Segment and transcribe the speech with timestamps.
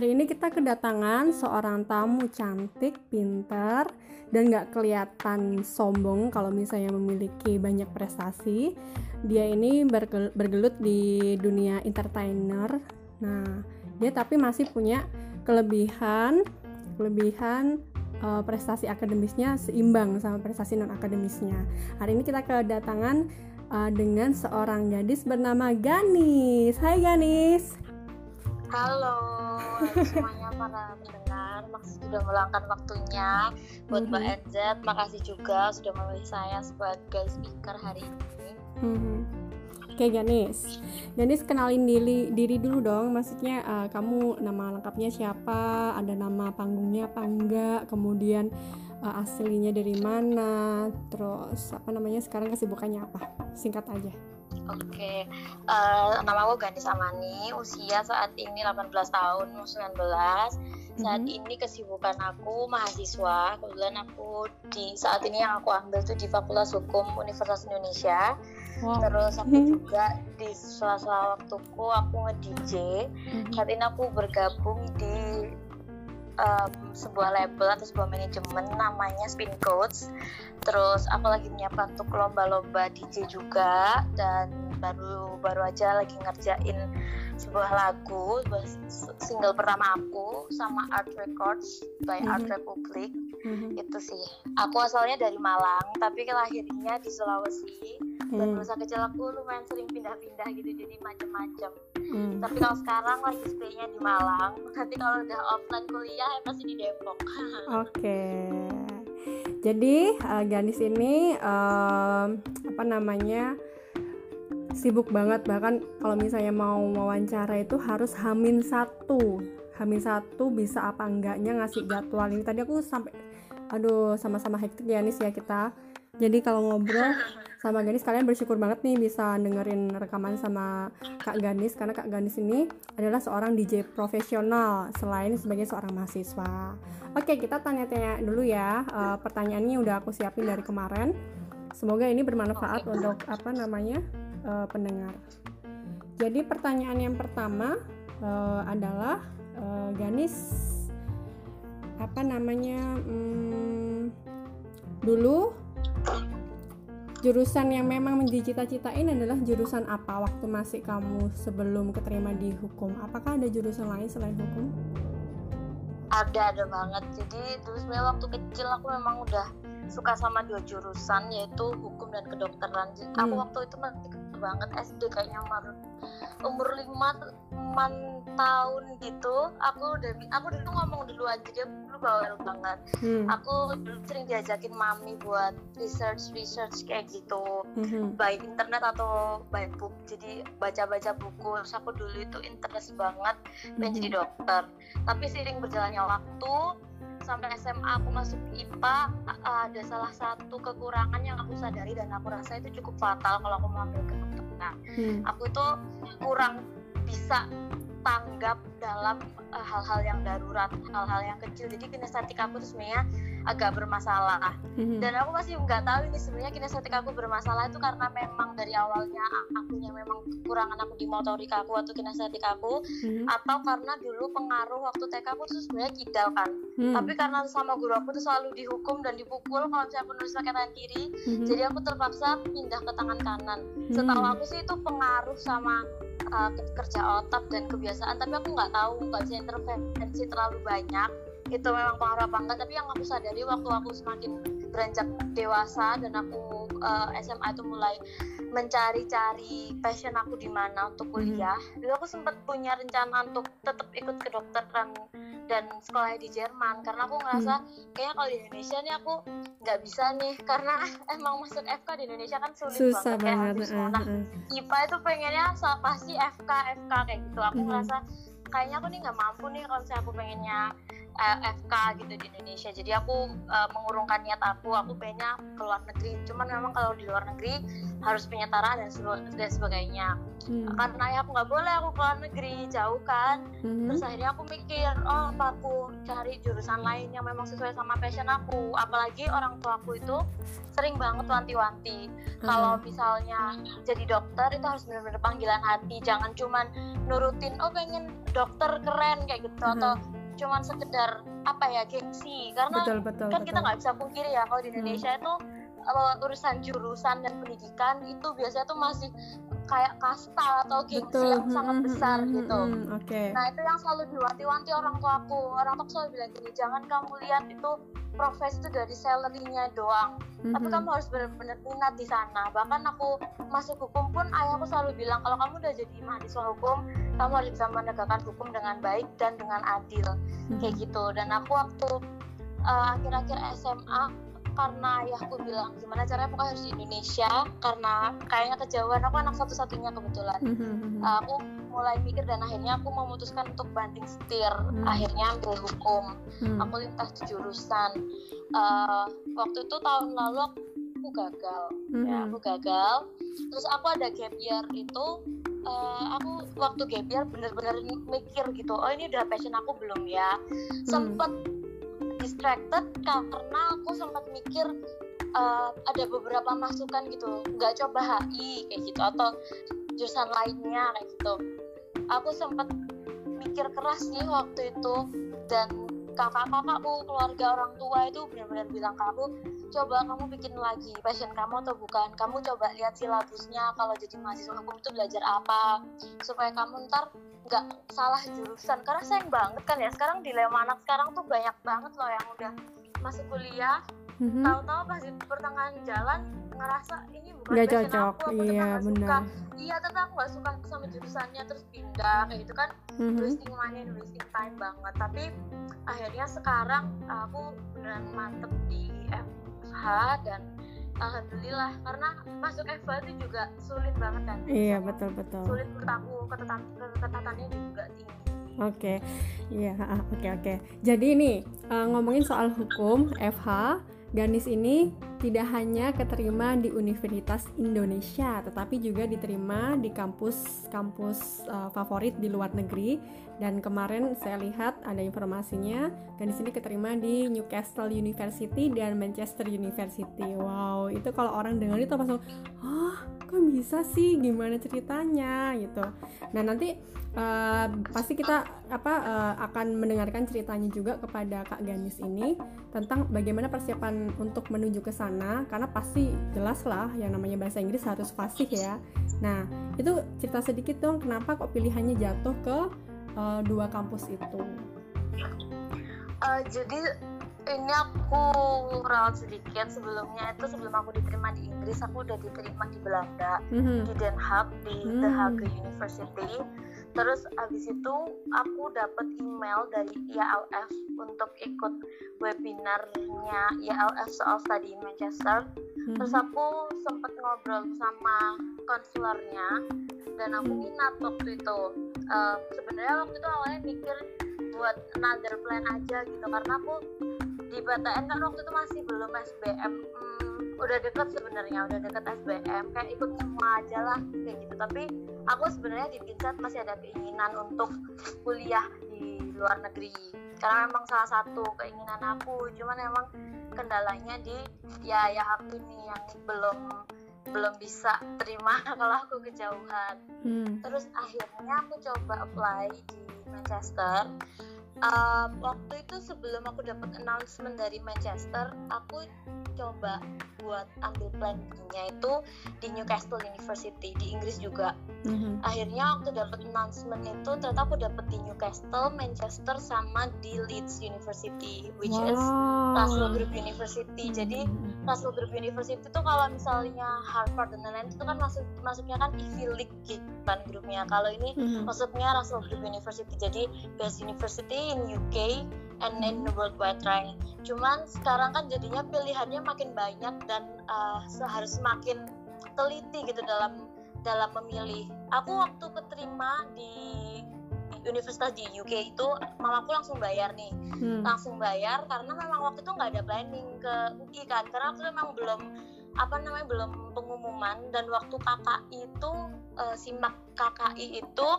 [0.00, 3.84] Hari ini kita kedatangan seorang tamu cantik, pinter,
[4.32, 8.72] dan gak kelihatan sombong kalau misalnya memiliki banyak prestasi.
[9.28, 12.80] Dia ini bergel- bergelut di dunia entertainer.
[13.20, 13.60] Nah,
[14.00, 15.04] dia tapi masih punya
[15.44, 16.48] kelebihan,
[16.96, 17.84] kelebihan
[18.24, 21.60] uh, prestasi akademisnya seimbang sama prestasi non akademisnya.
[22.00, 23.28] Hari ini kita kedatangan
[23.68, 26.80] uh, dengan seorang gadis bernama Ganis.
[26.80, 27.76] Hai Ganis.
[28.72, 29.19] Halo
[30.04, 33.30] semuanya para pendengar, makasih sudah meluangkan waktunya
[33.88, 34.30] buat Mbak Mhm.
[34.44, 34.56] NZ.
[34.84, 38.50] Makasih juga sudah memilih saya sebagai speaker hari ini.
[38.80, 39.16] Mhm.
[39.90, 40.80] Oke Ganis,
[41.12, 43.12] Ganis kenalin diri, diri dulu dong.
[43.12, 45.92] Maksudnya uh, kamu nama lengkapnya siapa?
[45.92, 47.80] Ada nama panggungnya apa enggak?
[47.92, 48.48] Kemudian
[49.04, 50.88] uh, aslinya dari mana?
[51.12, 53.28] Terus apa namanya sekarang kesibukannya apa?
[53.52, 54.12] Singkat aja.
[54.70, 55.26] Oke,
[55.66, 60.54] eh, nama aku Ganis Amani, usia saat ini 18 tahun, 19.
[61.00, 61.32] Saat Mhm.
[61.32, 63.56] ini kesibukan aku mahasiswa.
[63.56, 68.36] Kebetulan aku di saat ini yang aku ambil tuh di Fakultas Hukum Universitas Indonesia.
[68.84, 69.00] Wow.
[69.00, 69.68] Terus aku Mhm.
[69.80, 70.04] juga
[70.36, 72.72] di sela-sela waktuku aku nge-DJ.
[73.08, 73.52] Mhm.
[73.56, 75.48] saat ini aku bergabung di
[76.40, 80.08] um, sebuah label atau sebuah manajemen namanya Spin Coach
[80.64, 86.88] terus aku lagi menyiapkan untuk lomba-lomba DJ juga dan baru baru aja lagi ngerjain
[87.36, 88.64] sebuah lagu sebuah
[89.20, 92.52] single pertama aku sama Art Records by Art Mhm.
[92.52, 93.80] Republic Mhm.
[93.80, 94.24] itu sih
[94.60, 98.62] aku asalnya dari Malang tapi kelahirnya di Sulawesi Hmm.
[98.62, 101.72] masa kecil aku lumayan sering pindah-pindah gitu jadi macam-macam
[102.10, 102.42] Hmm.
[102.42, 106.74] tapi kalau sekarang lagi stay-nya di Malang nanti kalau udah offline kuliah ya pasti di
[106.78, 107.18] Depok
[107.86, 108.22] Oke.
[109.60, 113.52] Jadi uh, Ganis ini um, apa namanya
[114.72, 119.44] sibuk banget bahkan kalau misalnya mau wawancara itu harus hamin satu
[119.76, 123.12] hamin satu bisa apa enggaknya ngasih jadwal ini tadi aku sampai
[123.68, 125.76] aduh sama-sama hektik ya Ganis ya kita
[126.20, 127.16] jadi kalau ngobrol
[127.60, 130.88] sama Ganis kalian bersyukur banget nih bisa dengerin rekaman sama
[131.20, 132.64] Kak Ganis karena Kak Ganis ini
[132.96, 136.76] adalah seorang DJ profesional selain sebagai seorang mahasiswa.
[137.12, 138.80] Oke, kita tanya-tanya dulu ya.
[138.88, 141.12] Eh, pertanyaannya udah aku siapin dari kemarin.
[141.76, 142.96] Semoga ini bermanfaat Oke.
[142.96, 144.00] untuk apa namanya
[144.40, 145.12] eh, pendengar.
[146.16, 147.76] Jadi pertanyaan yang pertama
[148.24, 149.20] eh, adalah
[149.60, 150.36] eh, Ganis
[152.00, 154.08] apa namanya hmm,
[155.04, 155.52] dulu
[157.20, 162.96] jurusan yang memang menjadi cita-citain adalah jurusan apa waktu masih kamu sebelum keterima di hukum?
[163.04, 164.72] Apakah ada jurusan lain selain hukum?
[166.10, 169.46] ada ada banget jadi sebenarnya waktu kecil aku memang udah
[169.90, 173.42] suka sama dua jurusan yaitu hukum dan kedokteran Jadi aku Hmm.
[173.42, 175.64] waktu itu masih kecil banget SD kayaknya umur
[176.40, 177.10] umur lima
[177.52, 177.92] enam
[178.34, 183.26] tahun gitu aku udah aku dulu ngomong duluan jadi aku dulu bawel banget Hmm.
[183.28, 188.16] aku dulu sering diajakin mami buat research research kayak gitu Mhm.
[188.16, 193.36] by internet atau by book jadi baca-baca buku terus aku dulu itu interest banget
[193.76, 194.16] pengen jadi Mhm.
[194.16, 194.62] dokter
[195.04, 196.54] tapi seiring berjalannya waktu
[197.30, 198.98] sampai SMA aku masuk IPA
[199.46, 203.70] ada salah satu kekurangan yang aku sadari dan aku rasa itu cukup fatal kalau aku
[203.70, 205.24] mau ambil kedokteran Hmm.
[205.24, 205.66] aku itu
[206.20, 206.60] kurang
[207.08, 207.48] bisa
[208.04, 209.16] tanggap dalam
[209.50, 213.02] eh, hal-hal yang darurat hal-hal yang kecil jadi kinestetik aku tuh sebenarnya
[213.42, 215.00] agak bermasalah Mhm.
[215.00, 219.24] dan aku masih nggak tahu ini sebenarnya kinestetik aku bermasalah itu karena memang dari awalnya
[219.50, 223.24] akunya memang kekurangan aku di motorik aku atau kinestetik aku Mhm.
[223.26, 226.94] atau karena dulu pengaruh waktu TK aku tuh sebenarnya kidal kan Hmm.
[226.94, 230.52] tapi karena sama guru aku tuh selalu dihukum dan dipukul kalau misalnya aku nulis pakai
[230.52, 231.44] tangan kiri Mhm.
[231.44, 233.92] jadi aku terpaksa pindah ke tangan kanan Hmm.
[233.92, 235.82] setahu aku sih itu pengaruh sama
[236.28, 241.10] uh, ke- kerja otak dan kebiasaan tapi aku nggak tahu nggak bisa intervensi terlalu banyak
[241.50, 242.58] itu memang pengaruh apa enggak.
[242.62, 244.30] Tapi yang aku sadari waktu aku semakin
[244.70, 247.94] beranjak dewasa dan aku uh, SMA itu mulai
[248.50, 254.16] mencari-cari passion aku di mana untuk kuliah dulu aku sempat punya rencana untuk tetap ikut
[254.22, 254.94] kedokteran
[255.50, 256.86] dan sekolah di Jerman.
[256.86, 257.54] Karena aku ngerasa
[257.98, 259.14] kayaknya kalau di Indonesia nih aku
[259.60, 260.74] nggak bisa nih karena
[261.18, 263.68] emang masuk FK di Indonesia kan sulit susah banget kayak banget.
[263.74, 264.24] mau nah, eh,
[264.54, 265.44] IPA itu pengennya
[265.82, 267.40] pasti FK FK kayak gitu.
[267.42, 267.66] Aku Mhm.
[267.66, 267.96] ngerasa
[268.50, 270.60] kayaknya aku nih nggak mampu nih kalau misalnya aku pengennya
[271.18, 276.12] FK gitu di Indonesia jadi aku uh, mengurungkan niat aku aku pengennya ke luar negeri
[276.24, 277.60] cuman memang kalau di luar negeri
[278.00, 278.90] harus penyetaraan dan,
[279.36, 280.08] dan sebagainya
[280.48, 280.72] hmm.
[280.76, 283.88] karena ya aku nggak boleh aku ke luar negeri jauh kan hmm.
[283.90, 285.74] terus akhirnya aku mikir oh apa aku
[286.08, 290.16] cari jurusan lain yang memang sesuai sama passion aku apalagi orang tua aku itu
[290.72, 292.46] sering banget wanti-wanti hmm.
[292.46, 296.66] kalau misalnya jadi dokter itu harus benar-benar panggilan hati jangan cuman
[297.04, 299.76] nurutin oh pengen dokter keren kayak gitu hmm.
[299.76, 299.92] atau
[300.40, 303.48] cuman sekedar apa ya gengsi karena betul, betul, kan betul.
[303.52, 305.20] kita nggak bisa pungkiri ya kalau di Indonesia hmm.
[305.20, 305.32] itu
[305.84, 309.08] uh, urusan jurusan dan pendidikan itu biasanya tuh masih
[309.70, 311.30] kayak kasta atau gengsi Betul.
[311.30, 312.58] yang sangat hmm, besar hmm, gitu.
[312.58, 313.26] Hmm, okay.
[313.30, 315.40] Nah itu yang selalu diwanti-wanti orang tua aku.
[315.54, 317.70] Orang tua selalu bilang gini, jangan kamu lihat itu
[318.18, 320.18] profesi itu dari salary-nya doang.
[320.18, 320.52] Mm-hmm.
[320.58, 322.42] Tapi kamu harus benar-benar minat di sana.
[322.50, 323.08] Bahkan aku
[323.46, 326.76] masuk hukum pun ayahku selalu bilang kalau kamu udah jadi mahasiswa hukum,
[327.16, 330.04] kamu harus bisa menegakkan hukum dengan baik dan dengan adil.
[330.18, 330.58] Mm-hmm.
[330.58, 331.04] Kayak gitu.
[331.14, 331.90] Dan aku waktu
[332.66, 337.32] uh, akhir-akhir SMA karena ayahku bilang gimana caranya pokoknya harus di Indonesia
[337.62, 337.94] karena
[338.26, 341.00] kayaknya kejauhan aku anak satu-satunya kebetulan mm-hmm.
[341.02, 341.34] uh, aku
[341.70, 344.84] mulai mikir dan akhirnya aku memutuskan untuk banting setir mm-hmm.
[344.84, 346.04] akhirnya ambil hukum
[346.42, 346.58] mm-hmm.
[346.60, 347.90] aku lintas jurusan
[348.52, 349.06] uh,
[349.38, 350.38] waktu itu tahun lalu
[351.00, 351.64] aku gagal
[351.94, 352.04] mm-hmm.
[352.10, 352.96] ya aku gagal
[353.50, 355.06] terus aku ada gap year itu
[355.64, 360.36] uh, aku waktu gap year bener-bener mikir gitu oh ini udah passion aku belum ya
[360.36, 360.84] mm-hmm.
[360.90, 361.30] sempet
[362.30, 364.62] distracted karena aku sempat mikir
[365.34, 367.42] uh, ada beberapa masukan gitu.
[367.58, 369.28] Nggak coba HI kayak gitu atau
[369.98, 371.34] jurusan lainnya kayak gitu.
[372.06, 372.70] Aku sempat
[373.26, 374.94] mikir keras nih waktu itu
[375.50, 375.66] dan
[376.14, 379.24] kakak-kakakku keluarga orang tua itu benar-benar bilang ke aku
[379.70, 382.14] coba kamu bikin lagi passion kamu atau bukan?
[382.14, 385.82] Kamu coba lihat silabusnya kalau jadi mahasiswa hukum itu belajar apa
[386.22, 387.10] supaya kamu ntar
[387.50, 391.92] nggak salah jurusan karena sayang banget kan ya sekarang dilema anak sekarang tuh banyak banget
[391.98, 392.52] loh yang udah
[393.02, 393.82] masuk kuliah
[394.22, 394.46] mm-hmm.
[394.46, 396.20] tahu-tahu pas di pertengahan jalan
[396.54, 399.18] ngerasa ini bukan nggak cocok aku, aku iya benar suka.
[399.58, 403.18] iya tetap nggak suka sama jurusannya terus pindah kayak gitu kan mm-hmm.
[403.18, 405.24] wasting money wasting time banget tapi
[405.90, 409.82] akhirnya sekarang aku beneran mantep di FH
[410.22, 410.54] dan
[411.00, 412.08] alhamdulillah karena
[412.38, 417.46] masuk FH itu juga sulit banget kan iya betul betul sulit menurut aku ketetan ketetatannya
[417.50, 418.18] juga tinggi
[418.60, 418.98] Oke, okay.
[419.48, 420.42] iya, oke okay, oke.
[420.44, 420.56] Okay.
[420.84, 421.32] Jadi ini
[421.72, 423.80] uh, ngomongin soal hukum FH,
[424.12, 432.16] Ganis ini tidak hanya keterima di Universitas Indonesia, tetapi juga diterima di kampus-kampus uh, favorit
[432.16, 432.96] di luar negeri.
[433.36, 440.28] Dan kemarin saya lihat ada informasinya, Ganis ini keterima di Newcastle University dan Manchester University.
[440.36, 442.20] Wow, itu kalau orang dengar itu langsung,
[442.64, 442.96] oh,
[443.30, 444.18] kok bisa sih?
[444.18, 445.54] Gimana ceritanya?
[445.54, 445.84] Gitu.
[446.34, 446.74] Nah nanti
[447.14, 452.34] uh, pasti kita apa uh, akan mendengarkan ceritanya juga kepada Kak Ganis ini
[452.74, 457.86] tentang bagaimana persiapan untuk menuju ke sana karena pasti jelas lah yang namanya bahasa Inggris
[457.86, 458.82] harus fasih ya.
[459.22, 459.46] Nah
[459.78, 462.58] itu cerita sedikit dong kenapa kok pilihannya jatuh ke
[463.14, 464.42] uh, dua kampus itu?
[466.20, 467.00] Uh, jadi
[467.48, 468.24] ini aku
[468.84, 473.60] rawat sedikit sebelumnya itu sebelum aku diterima di Inggris aku udah diterima di Belanda mm
[473.60, 473.78] -hmm.
[473.88, 475.00] di Den Haag di mm.
[475.00, 476.30] The Hague University
[476.94, 477.96] terus abis itu
[478.34, 481.74] aku dapat email dari IALF untuk ikut
[482.18, 485.46] webinarnya IALF soal study in Manchester
[485.86, 485.94] hmm.
[485.96, 488.18] terus aku sempat ngobrol sama
[488.66, 489.48] konselornya
[490.18, 490.62] dan aku hmm.
[490.66, 491.58] minat waktu itu
[492.10, 493.96] uh, sebenarnya waktu itu awalnya mikir
[494.58, 496.74] buat another plan aja gitu karena aku
[497.50, 502.64] di PTN kan waktu itu masih belum SBM hmm, udah deket sebenarnya udah deket SBM
[502.70, 504.54] kayak ikut semua aja lah kayak gitu.
[504.54, 504.82] Tapi
[505.26, 507.74] aku sebenarnya di Pinsat masih ada keinginan untuk
[508.22, 509.90] kuliah di luar negeri.
[510.38, 513.06] Karena memang salah satu keinginan aku cuman memang
[513.50, 514.36] kendalanya di
[514.86, 516.58] ya ya aku ini yang belum
[517.30, 519.96] belum bisa terima kalau aku kejauhan.
[520.20, 520.60] Hmm.
[520.60, 523.00] terus akhirnya aku coba apply di
[523.32, 524.04] Manchester
[524.82, 529.04] uh, waktu itu sebelum aku dapat announcement dari Manchester aku
[529.56, 530.00] coba
[530.40, 532.12] buat ambil plan B-nya itu
[532.64, 534.72] di Newcastle University di Inggris juga.
[535.04, 535.44] Mm-hmm.
[535.44, 541.68] Akhirnya waktu dapat announcement itu ternyata aku dapat di Newcastle, Manchester sama di Leeds University,
[541.76, 542.08] which wow.
[542.08, 542.20] is
[542.72, 544.08] Russell Group University.
[544.08, 544.48] Jadi.
[544.88, 549.44] Russell Group University itu kalau misalnya Harvard dan lain-lain itu kan masuk masuknya kan Ivy
[549.52, 550.88] League gitu kan grupnya.
[550.88, 551.68] Kalau ini mm-hmm.
[551.68, 553.14] masuknya Russell Group University.
[553.20, 553.44] Jadi
[553.76, 555.44] best university in UK
[555.80, 557.18] and in the worldwide rank.
[557.42, 562.06] Cuman sekarang kan jadinya pilihannya makin banyak dan uh, harus semakin
[562.54, 563.66] teliti gitu dalam
[564.06, 564.88] dalam memilih.
[565.12, 566.72] Aku waktu keterima di
[567.80, 569.08] universitas di UK itu
[569.40, 571.04] mamaku langsung bayar nih Hmm.
[571.04, 574.88] langsung bayar karena memang waktu itu nggak ada planning ke UI kan karena waktu itu
[574.88, 575.40] memang belum
[575.92, 579.12] apa namanya belum pengumuman dan waktu KKI itu
[579.60, 581.30] eh, simak KKI itu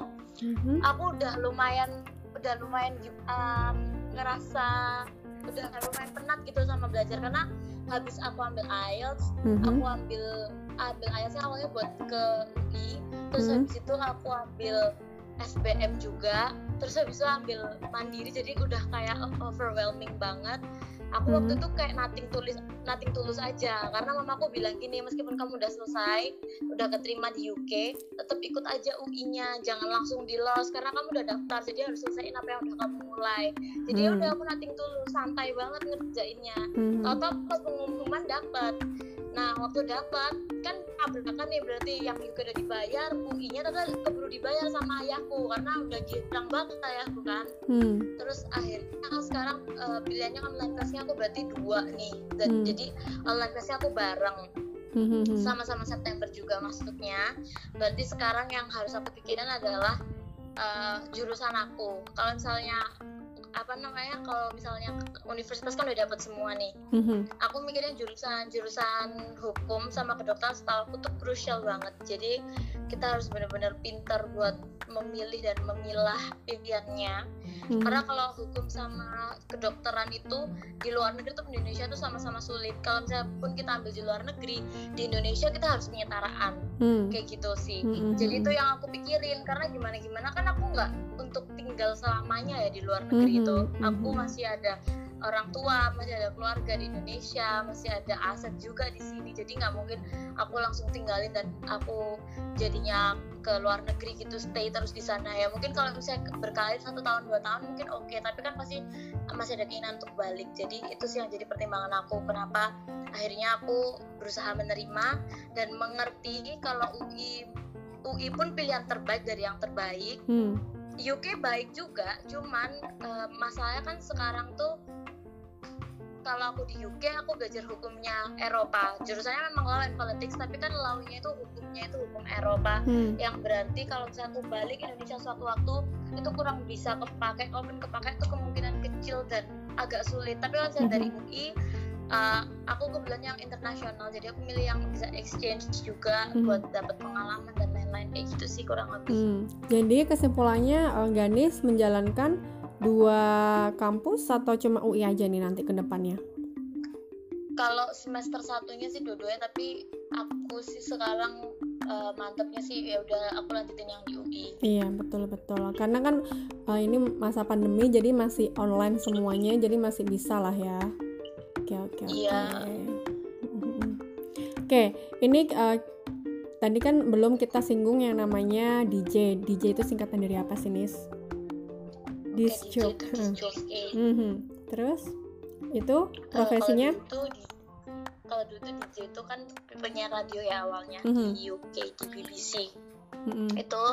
[0.46, 0.86] Mhm.
[0.86, 2.06] aku udah lumayan
[2.42, 2.98] udah lumayan
[3.30, 3.76] um,
[4.18, 4.68] ngerasa
[5.46, 7.46] udah lumayan penat gitu sama belajar karena
[7.86, 9.62] habis aku ambil IELTS Mhm.
[9.62, 10.24] aku ambil
[10.82, 12.24] ambil IELTS -nya awalnya buat ke
[12.74, 12.98] UI
[13.30, 13.54] terus Hmm.
[13.62, 14.76] habis itu aku ambil
[15.42, 20.62] SBM juga terus habis itu ambil mandiri jadi udah kayak overwhelming banget
[21.12, 21.38] aku Hmm.
[21.38, 25.70] waktu itu kayak nating tulis nating tulus aja karena mamaku bilang gini meskipun kamu udah
[25.70, 26.34] selesai
[26.68, 27.72] udah keterima di UK
[28.16, 32.34] tetap ikut aja UI-nya jangan langsung di los karena kamu udah daftar jadi harus selesaiin
[32.34, 33.46] apa yang udah kamu mulai
[33.86, 34.18] jadi ya Hmm.
[34.18, 37.02] udah aku nating tulus santai banget ngerjainnya Mhm.
[37.02, 38.74] Tahu-tahu pas pengumuman dapat.
[39.32, 44.68] Nah, waktu dapat kan tabrakan nih berarti yang UK udah dibayar, UI-nya tapi keburu dibayar
[44.68, 47.46] sama ayahku karena udah girang banget ayahku kan.
[47.66, 47.96] Hmm.
[48.20, 52.14] Terus akhirnya sekarang eh, pilihannya online class-nya aku berarti dua nih.
[52.36, 52.66] Dan Hmm.
[52.68, 52.86] jadi
[53.24, 54.40] online class-nya aku bareng
[54.92, 55.40] Mhm.
[55.40, 57.32] sama-sama September juga maksudnya.
[57.80, 59.96] Berarti sekarang yang harus aku pikirin adalah
[60.52, 62.04] eh, jurusan aku.
[62.12, 62.84] Kalau misalnya
[63.52, 64.96] apa namanya kalau misalnya
[65.28, 66.72] universitas kan udah dapat semua nih.
[66.92, 67.28] Mhm.
[67.40, 71.94] aku mikirnya jurusan jurusan hukum sama kedokteran setahu aku tuh krusial banget.
[72.04, 72.40] Jadi
[72.88, 74.56] kita harus benar-benar pintar buat
[74.92, 77.28] memilih dan memilah pilihannya.
[77.62, 77.84] Mhm.
[77.84, 80.48] karena kalau hukum sama kedokteran itu
[80.82, 82.76] di luar negeri tuh di Indonesia tuh sama-sama sulit.
[82.82, 84.58] Kalau misalnya pun kita ambil di luar negeri
[84.96, 87.08] di Indonesia kita harus penyetaraan Hmm.
[87.08, 87.86] kayak gitu sih.
[87.86, 88.18] Mhm.
[88.18, 89.44] jadi itu yang aku pikirin.
[89.44, 93.58] Karena gimana gimana kan aku nggak untuk tinggal selamanya ya di luar negeri Mhm, itu
[93.82, 94.18] aku mhm.
[94.22, 94.74] masih ada
[95.22, 99.32] orang tua masih ada keluarga di Indonesia masih ada aset juga di sini.
[99.32, 100.02] Jadi nggak mungkin
[100.38, 102.18] aku langsung tinggalin dan aku
[102.58, 105.50] jadinya ke luar negeri gitu stay terus di sana ya.
[105.54, 108.82] Mungkin kalau misalnya berkarir satu tahun dua tahun mungkin oke tapi kan pasti
[109.30, 110.50] masih ada keinginan untuk balik.
[110.58, 112.74] Jadi itu sih yang jadi pertimbangan aku kenapa
[113.14, 115.08] akhirnya aku berusaha menerima
[115.54, 117.46] dan mengerti kalau UI
[118.02, 120.18] UI pun pilihan terbaik dari yang terbaik.
[120.26, 120.58] Hmm.
[121.02, 122.70] UK baik juga, cuman
[123.02, 124.78] eh, masalahnya kan sekarang tuh
[126.22, 128.96] kalau aku di UK aku belajar hukumnya Eropa.
[129.04, 132.86] Jurusannya memang law and politics, tapi kan lawnya itu hukumnya itu hukum Eropa.
[132.86, 133.18] Hmm.
[133.18, 135.76] Yang berarti kalau misalnya aku balik Indonesia suatu waktu
[136.14, 139.44] itu kurang bisa kepake, kalaupun kepake itu kemungkinan kecil dan
[139.82, 140.38] agak sulit.
[140.40, 141.46] Tapi kalau misalnya dari UI
[142.12, 146.44] eh, aku kebetulan yang internasional, jadi aku milih yang bisa exchange juga Mhm.
[146.44, 149.16] buat dapat pengalaman dan lain-lain kayak gitu sih kurang lebih.
[149.16, 149.40] Hmm.
[149.72, 152.38] Jadi kesimpulannya eh, Ganis menjalankan
[152.82, 153.22] dua
[153.78, 156.20] kampus atau cuma UI aja nih nanti ke depannya?
[157.52, 161.46] kalau semester satunya sih dua-duanya tapi aku sih sekarang
[161.86, 165.70] eh, mantepnya sih ya udah aku lanjutin yang di UI Iya betul betul.
[165.76, 170.80] Karena kan eh, ini masa pandemi jadi masih online semuanya jadi masih bisa lah ya.
[171.72, 172.12] Oke oke oke.
[172.12, 172.42] Iya.
[174.62, 174.84] Oke
[175.22, 175.78] ini eh,
[176.60, 179.40] tadi kan belum kita singgung yang namanya DJ.
[179.40, 181.00] DJ itu singkatan dari apa sih Nis?
[182.32, 183.00] Disc joke.
[183.08, 183.92] disc jockey.
[183.92, 184.32] Mhm.
[184.68, 185.02] Terus
[185.72, 186.92] itu Eh, profesinya?
[187.08, 187.28] kalau
[188.28, 189.40] kalau dulu DJ itu kan
[189.80, 191.36] penyiar radio ya awalnya Mhm.
[191.36, 192.52] di UK di BBC
[193.12, 193.54] Mhm.
[193.54, 193.84] itu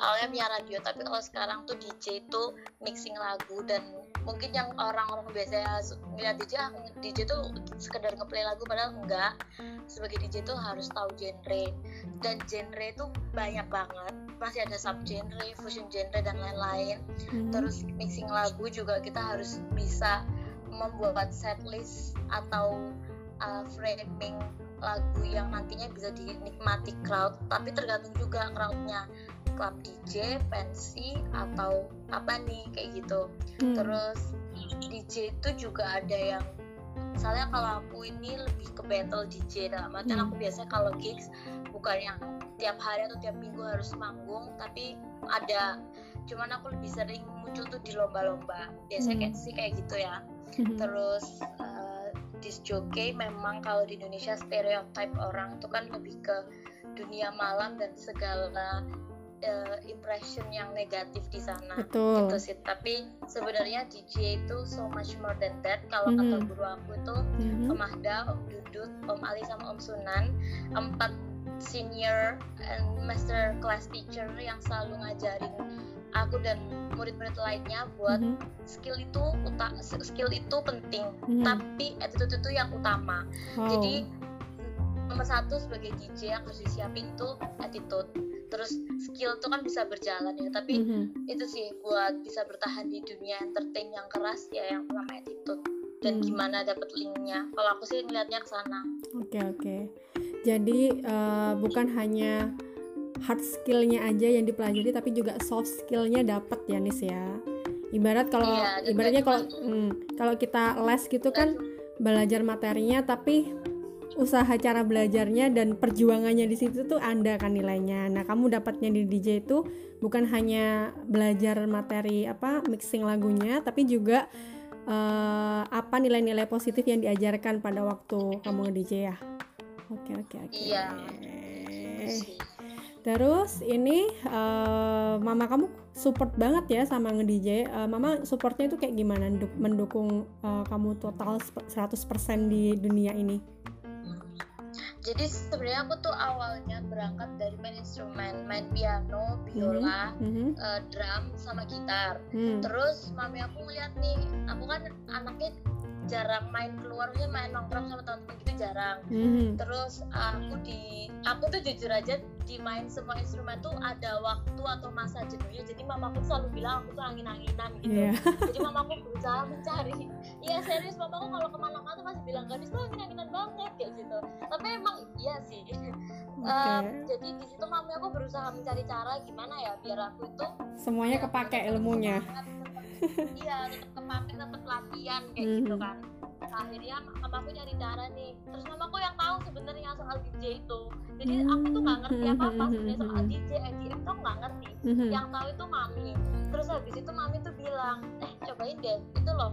[0.00, 2.42] awalnya penyiar radio tapi kalau sekarang tuh DJ itu
[2.80, 3.84] mixing lagu dan
[4.24, 5.84] mungkin yang orang-orang biasa
[6.16, 6.70] ngeliat DJ ah,
[7.02, 9.36] DJ tuh sekedar ngeplay lagu padahal enggak
[9.84, 11.64] sebagai DJ tuh harus tahu genre
[12.24, 13.04] dan genre itu
[13.36, 17.52] banyak banget masih ada sub genre, fusion genre dan lain-lain Mhm.
[17.52, 20.24] terus mixing lagu juga kita harus bisa
[20.70, 22.78] membuat setlist atau
[23.42, 24.38] uh, framing
[24.80, 29.06] lagu yang nantinya bisa dinikmati crowd tapi tergantung juga crowdnya
[29.60, 33.28] club DJ, pensi atau apa nih kayak gitu
[33.60, 33.76] Hmm.
[33.76, 34.32] terus
[34.80, 36.44] DJ itu juga ada yang
[37.12, 40.32] misalnya kalau aku ini lebih ke battle DJ dalam artian Hmm.
[40.32, 41.28] aku biasanya kalau gigs
[41.76, 42.18] bukan yang
[42.56, 44.96] tiap hari atau tiap minggu harus manggung tapi
[45.28, 45.80] ada
[46.24, 49.22] cuman aku lebih sering muncul tuh di lomba-lomba biasanya Hmm.
[49.28, 50.24] kayak sih kayak gitu ya
[50.56, 50.76] Mhm.
[50.76, 51.79] terus uh,
[52.40, 56.36] disc jockey memang kalau di Indonesia stereotype orang itu kan lebih ke
[56.96, 58.82] dunia malam dan segala
[59.46, 62.26] uh, impression yang negatif di sana Betul.
[62.26, 66.46] gitu sih tapi sebenarnya DJ itu so much more than that kalau kata Mhm.
[66.50, 67.70] guru aku itu Mhm.
[67.70, 70.24] Om Ahda, Om Dudut, Om Ali sama Om Sunan
[70.74, 71.12] empat
[71.60, 75.52] senior and master class teacher yang selalu ngajarin
[76.10, 76.58] aku dan
[76.98, 78.40] murid-murid lainnya buat Mhm.
[78.66, 79.24] skill itu
[80.02, 81.44] skill itu penting Mhm.
[81.46, 83.22] tapi attitude itu yang utama
[83.54, 83.70] Wow.
[83.78, 84.02] jadi
[85.06, 87.28] nomor satu sebagai DJ yang harus disiapin itu
[87.60, 88.08] attitude
[88.50, 91.30] terus skill tuh kan bisa berjalan ya tapi Mhm.
[91.30, 95.62] itu sih buat bisa bertahan di dunia entertain yang keras ya yang pertama attitude
[96.00, 96.24] dan Hmm.
[96.24, 98.80] gimana dapet linknya kalau aku sih ngeliatnya ke sana
[99.14, 99.76] Oke oke.
[100.40, 102.52] Jadi eh, bukan hanya
[103.20, 107.24] hard skillnya aja yang dipelajari, tapi juga soft skillnya dapat ya Nis ya.
[107.90, 111.58] Ibarat kalau Iya, ibaratnya kalau hmm, kalau kita les gitu kan
[112.00, 113.50] belajar materinya, tapi
[114.18, 118.10] usaha cara belajarnya dan perjuangannya di situ tuh ada kan nilainya.
[118.10, 119.62] Nah kamu dapatnya di DJ itu
[120.00, 124.26] bukan hanya belajar materi apa mixing lagunya, tapi juga
[124.88, 129.16] eh, apa nilai-nilai positif yang diajarkan pada waktu kamu nge-DJ ya.
[129.90, 130.54] Oke oke oke.
[130.54, 130.94] Iya.
[133.00, 137.48] Terus ini eh, mama kamu support banget ya sama nge-DJ.
[137.66, 140.08] Eh, mama supportnya itu kayak gimana Menduk- mendukung
[140.40, 143.40] eh, kamu total sep- 100% di dunia ini?
[145.00, 151.24] jadi sebenarnya aku tuh awalnya berangkat dari main instrumen main piano biola Mhm, eh, drum
[151.40, 155.56] sama gitar hmm, terus mami aku ngeliat nih aku kan anaknya
[156.10, 158.98] jarang main keluar maksudnya main nongkrong sama teman-teman gitu jarang.
[159.06, 164.58] Mhm, terus aku di aku tuh jujur aja di main semua instrumen tuh ada waktu
[164.58, 167.94] atau masa jenuhnya jadi mamaku selalu bilang aku tuh angin-anginan gitu.
[167.94, 168.12] Iya.
[168.50, 170.10] jadi mamaku berusaha mencari.
[170.42, 173.72] Iya serius mamaku kalau ke mana-mana tuh masih bilang gadis tuh angin-anginan banget?
[173.78, 174.18] Kayak gitu.
[174.50, 175.60] Tapi emang iya sih.
[176.40, 176.50] Oke.
[176.50, 180.46] Em, jadi di situ mami aku berusaha mencari cara gimana ya biar aku itu
[180.80, 182.24] Semuanya kepake ilmunya.
[183.36, 185.58] Iya tetap kepake tetap latihan kayak Mhm.
[185.64, 185.96] gitu kan.
[186.40, 188.32] Nah, akhirnya mamaku nyari cara nih.
[188.42, 190.80] Terus mamaku yang tahu sebenarnya soal DJ itu.
[191.20, 194.70] Jadi aku tuh nggak ngerti apa apa sebenarnya soal DJ EDM tuh nggak ngerti.
[194.82, 196.10] Mhm, yang tahu itu mami.
[196.50, 199.52] Terus habis itu mami tuh bilang eh cobain deh itu loh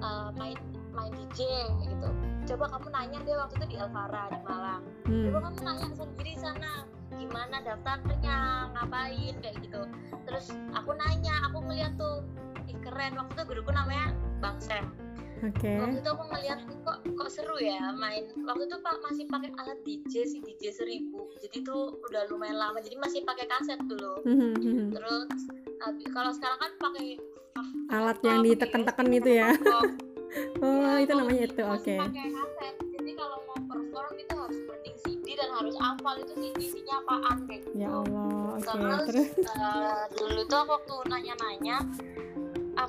[0.00, 0.56] uh, main
[0.90, 1.40] main DJ
[1.84, 2.08] gitu.
[2.48, 4.82] Coba kamu nanya deh waktu itu di Elvara di Malang.
[5.04, 6.72] Hmm, coba kamu nanya sendiri sana
[7.10, 8.36] gimana daftarnya
[8.72, 9.82] ngapain kayak gitu.
[10.24, 12.24] Terus aku nanya aku ngeliat tuh
[12.70, 14.06] ih keren waktu itu guruku namanya
[14.38, 14.94] Bang Sam
[15.40, 15.72] Oke.
[15.74, 19.78] waktu itu aku ngeliat kok kok seru ya main waktu itu pak masih pakai alat
[19.82, 24.52] DJ sih DJ 1000 jadi tuh udah lumayan lama jadi masih pakai kaset dulu Mhm,
[24.54, 24.86] mhm.
[24.92, 25.26] terus
[26.06, 27.16] kalau sekarang kan pakai
[27.90, 29.50] Alat yang diteken-teken itu ya.
[30.62, 31.62] Oh, itu namanya itu.
[31.66, 31.98] Oke.
[31.98, 36.56] pakai kaset jadi kalau mau perform itu harus mending CD dan harus hafal itu CD
[36.62, 38.54] isinya apaan kayak gitu Ya Allah.
[38.54, 38.70] Oke.
[38.70, 41.76] terus Terus eh, dulu tuh aku waktu nanya-nanya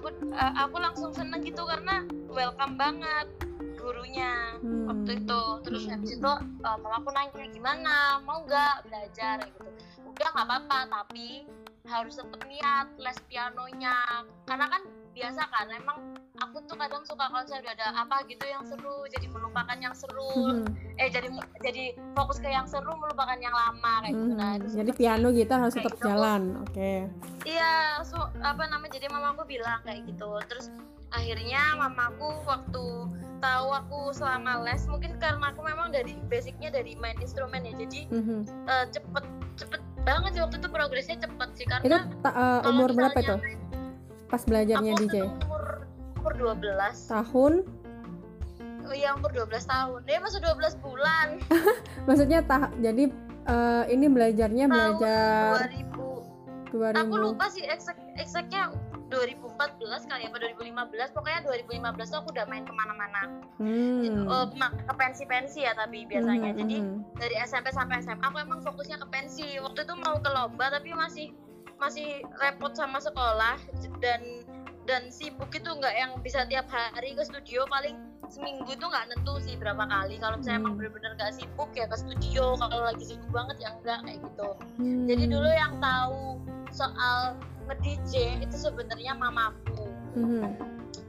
[0.01, 2.01] aku eh, aku langsung seneng gitu karena
[2.33, 3.29] welcome banget
[3.77, 4.85] gurunya Hmm.
[4.89, 5.41] waktu itu.
[5.65, 6.31] Terus habis itu
[6.65, 8.17] eh, mama aku nanya gimana?
[8.25, 9.45] Mau nggak belajar?
[9.45, 9.61] Gitu.
[10.05, 11.45] Udah nggak apa-apa tapi
[11.85, 14.25] harus tetap niat les pianonya.
[14.49, 14.81] Karena kan
[15.13, 15.97] biasa kan emang
[16.41, 20.65] aku tuh kadang suka konsep ada apa gitu yang seru jadi melupakan yang seru Mhm,
[20.97, 21.27] eh jadi
[21.59, 24.57] jadi fokus ke yang seru melupakan yang lama kayak gitu nah mhm.
[24.57, 26.03] itu Jadi piano gitar harus tetap gitu.
[26.03, 26.41] jalan.
[26.63, 27.05] Oke.
[27.43, 28.91] Iya, so, apa namanya?
[28.91, 30.29] Jadi mamaku bilang kayak gitu.
[30.47, 30.69] Terus
[31.09, 32.85] akhirnya mamaku waktu
[33.37, 38.01] tahu aku selama les, mungkin karena aku memang dari basicnya dari main instrumen ya, jadi
[38.07, 38.39] Mhm.
[38.63, 39.25] eh, cepet
[39.55, 43.19] cepet banget sih waktu itu progresnya cepet sih Itu karena ta- eh, kalau umur berapa
[43.19, 43.35] itu?
[44.23, 45.15] Pas belajarnya aku DJ?
[45.17, 45.60] itu umur
[46.21, 47.53] umur 12 Tahun?
[48.81, 51.27] oh iya umur 12 tahun dia masih 12 bulan
[52.07, 53.09] Maksudnya tah jadi
[53.45, 55.51] eh, ini belajarnya tahun belajar
[56.69, 57.25] 2000 aku 2000.
[57.25, 58.71] lupa sih exact exactnya
[59.11, 59.75] 2014
[60.07, 60.71] kali apa 2015
[61.11, 63.27] pokoknya 2015 tuh aku udah main ke mana-mana
[63.59, 64.25] Hmm.
[64.55, 66.49] Ma- ke pensi-pensi ya tapi biasanya.
[66.49, 66.97] Mhm, Jadi mhm.
[67.13, 69.61] dari SMP sampai SMA aku emang fokusnya ke pensi.
[69.61, 71.29] Waktu itu mau ke lomba tapi masih
[71.77, 73.61] masih repot sama sekolah
[73.99, 74.40] dan
[74.83, 77.95] dan sibuk itu nggak yang bisa tiap hari ke studio paling
[78.27, 80.79] seminggu itu nggak nentu sih berapa kali kalau misalnya emang Hmm.
[80.79, 85.05] bener-bener nggak sibuk ya ke studio kalau lagi sibuk banget ya enggak kayak gitu Hmm.
[85.05, 86.21] jadi dulu yang tahu
[86.71, 87.35] soal
[87.67, 90.43] nge-DJ itu sebenarnya mamaku Mhm.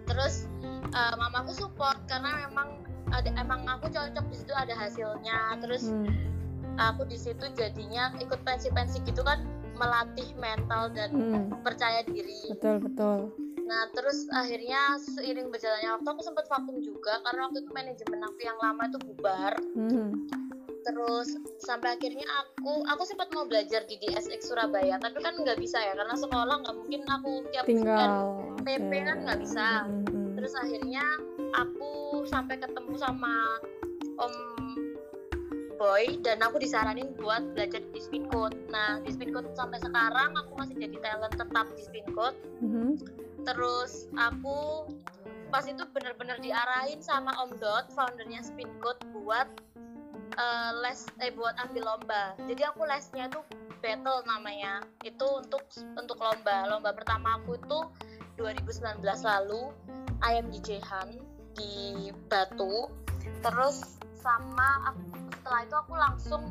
[0.04, 0.46] terus
[0.92, 6.10] uh, mamaku support karena memang ada emang aku cocok di situ ada hasilnya terus Hmm.
[6.76, 11.48] aku di situ jadinya ikut pensi-pensi gitu kan melatih mental dan Hmm.
[11.62, 13.18] percaya diri Betul betul.
[13.62, 18.38] Nah terus akhirnya seiring berjalannya waktu aku sempat vakum juga karena waktu itu manajemen aku
[18.40, 20.06] yang lama itu bubar Mhm.
[20.82, 21.28] terus
[21.60, 25.94] sampai akhirnya aku aku sempat mau belajar di DSX Surabaya tapi kan nggak bisa ya
[25.94, 28.10] karena sekolah nggak mungkin aku tiap Tinggal.
[28.62, 28.98] PP oke.
[29.04, 29.66] kan nggak bisa.
[29.86, 30.34] Mhm.
[30.34, 31.04] terus akhirnya
[31.54, 31.90] aku
[32.26, 33.62] sampai ketemu sama
[34.18, 34.34] Om
[35.78, 38.54] Boy dan aku disaranin buat belajar di Spin Code.
[38.68, 42.38] Nah di Spin Code sampai sekarang aku masih jadi talent tetap di Spin Code.
[42.58, 42.98] Mhm.
[43.42, 44.86] Terus aku
[45.52, 49.48] pas itu bener-bener diarahin sama Om Dot, foundernya Spin Code buat
[50.38, 52.32] eh, les eh buat ambil lomba.
[52.48, 53.44] Jadi aku lesnya tuh
[53.84, 54.80] battle namanya.
[55.04, 55.66] Itu untuk
[55.98, 56.70] untuk lomba.
[56.70, 57.78] Lomba pertama aku itu
[58.40, 59.74] 2019 lalu
[60.24, 60.62] ayam di
[61.58, 61.72] di
[62.30, 62.88] Batu.
[63.42, 65.02] Terus sama aku,
[65.42, 66.42] setelah itu aku langsung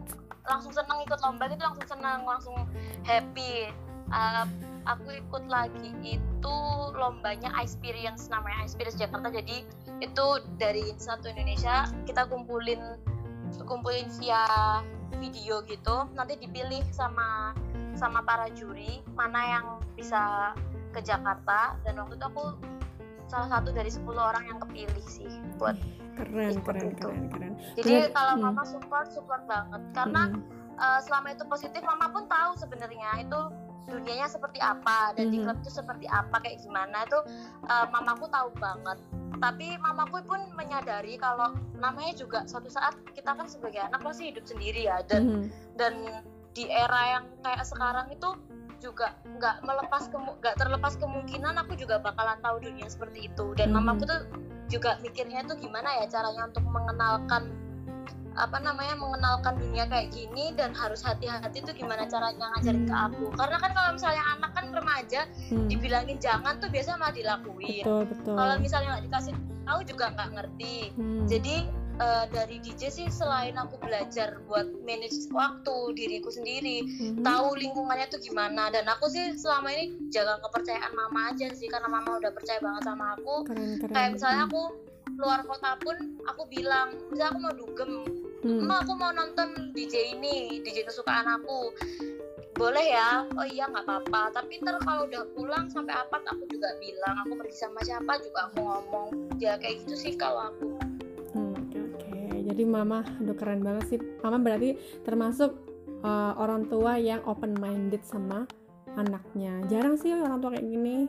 [0.44, 2.58] langsung seneng ikut lomba gitu langsung seneng langsung
[3.08, 3.72] happy.
[4.12, 4.44] Uh,
[4.86, 6.58] aku ikut lagi itu
[6.98, 9.66] lombanya Experience namanya Experience Jakarta jadi
[10.02, 10.26] itu
[10.58, 12.98] dari satu Indonesia kita kumpulin
[13.68, 14.46] kumpulin via
[15.20, 17.54] video gitu nanti dipilih sama
[17.94, 20.56] sama para juri mana yang bisa
[20.92, 22.46] ke Jakarta dan waktu itu aku
[23.32, 25.80] salah satu dari 10 orang yang kepilih sih buat
[26.20, 27.08] keren keren itu.
[27.08, 28.12] keren keren jadi Bener.
[28.12, 28.44] kalau hmm.
[28.44, 30.44] mama support support banget karena hmm.
[30.76, 33.40] uh, selama itu positif mama pun tahu sebenarnya itu
[33.90, 35.34] dunianya seperti apa dan -hmm.
[35.34, 37.20] di klub itu seperti apa kayak gimana itu
[37.66, 38.98] uh, mamaku tahu banget
[39.42, 44.46] tapi mamaku pun menyadari kalau namanya juga suatu saat kita kan sebagai anak pasti hidup
[44.46, 45.44] sendiri ya dan -hmm.
[45.80, 48.30] dan di era yang kayak sekarang itu
[48.82, 53.82] juga nggak melepas nggak terlepas kemungkinan aku juga bakalan tahu dunia seperti itu dan -hmm.
[53.82, 54.22] mamaku tuh
[54.70, 57.71] juga mikirnya tuh gimana ya caranya untuk mengenalkan
[58.40, 63.26] apa namanya mengenalkan dunia kayak gini dan harus hati-hati tuh gimana caranya ngajarin ke aku
[63.36, 65.68] karena kan kalau misalnya anak kan remaja hmm.
[65.68, 67.84] dibilangin jangan tuh biasa malah dilakuin
[68.24, 69.34] kalau misalnya nggak dikasih
[69.68, 71.26] tahu juga nggak ngerti hmm.
[71.28, 71.56] jadi
[72.00, 77.22] uh, dari DJ sih selain aku belajar buat manage waktu diriku sendiri hmm.
[77.22, 81.92] tahu lingkungannya tuh gimana dan aku sih selama ini jaga kepercayaan mama aja sih karena
[81.92, 83.94] mama udah percaya banget sama aku keren, keren.
[83.94, 84.64] kayak misalnya aku
[85.20, 88.70] luar kota pun aku bilang bisa aku mau dugem hmm.
[88.70, 91.74] aku mau nonton DJ ini DJ kesukaan aku.
[92.58, 93.26] Boleh ya?
[93.38, 94.36] Oh iya nggak apa-apa.
[94.36, 98.52] Tapi ntar kalau udah pulang sampai apa aku juga bilang aku pergi sama siapa juga
[98.52, 99.10] aku ngomong.
[99.42, 100.78] Ya kayak gitu sih kalau aku.
[101.32, 102.44] Hmm, oke okay.
[102.46, 104.00] jadi mama udah keren banget sih.
[104.22, 104.78] Mama berarti
[105.08, 105.56] termasuk
[106.04, 108.46] uh, orang tua yang open minded sama
[109.00, 109.64] anaknya.
[109.72, 111.08] Jarang sih orang tua kayak gini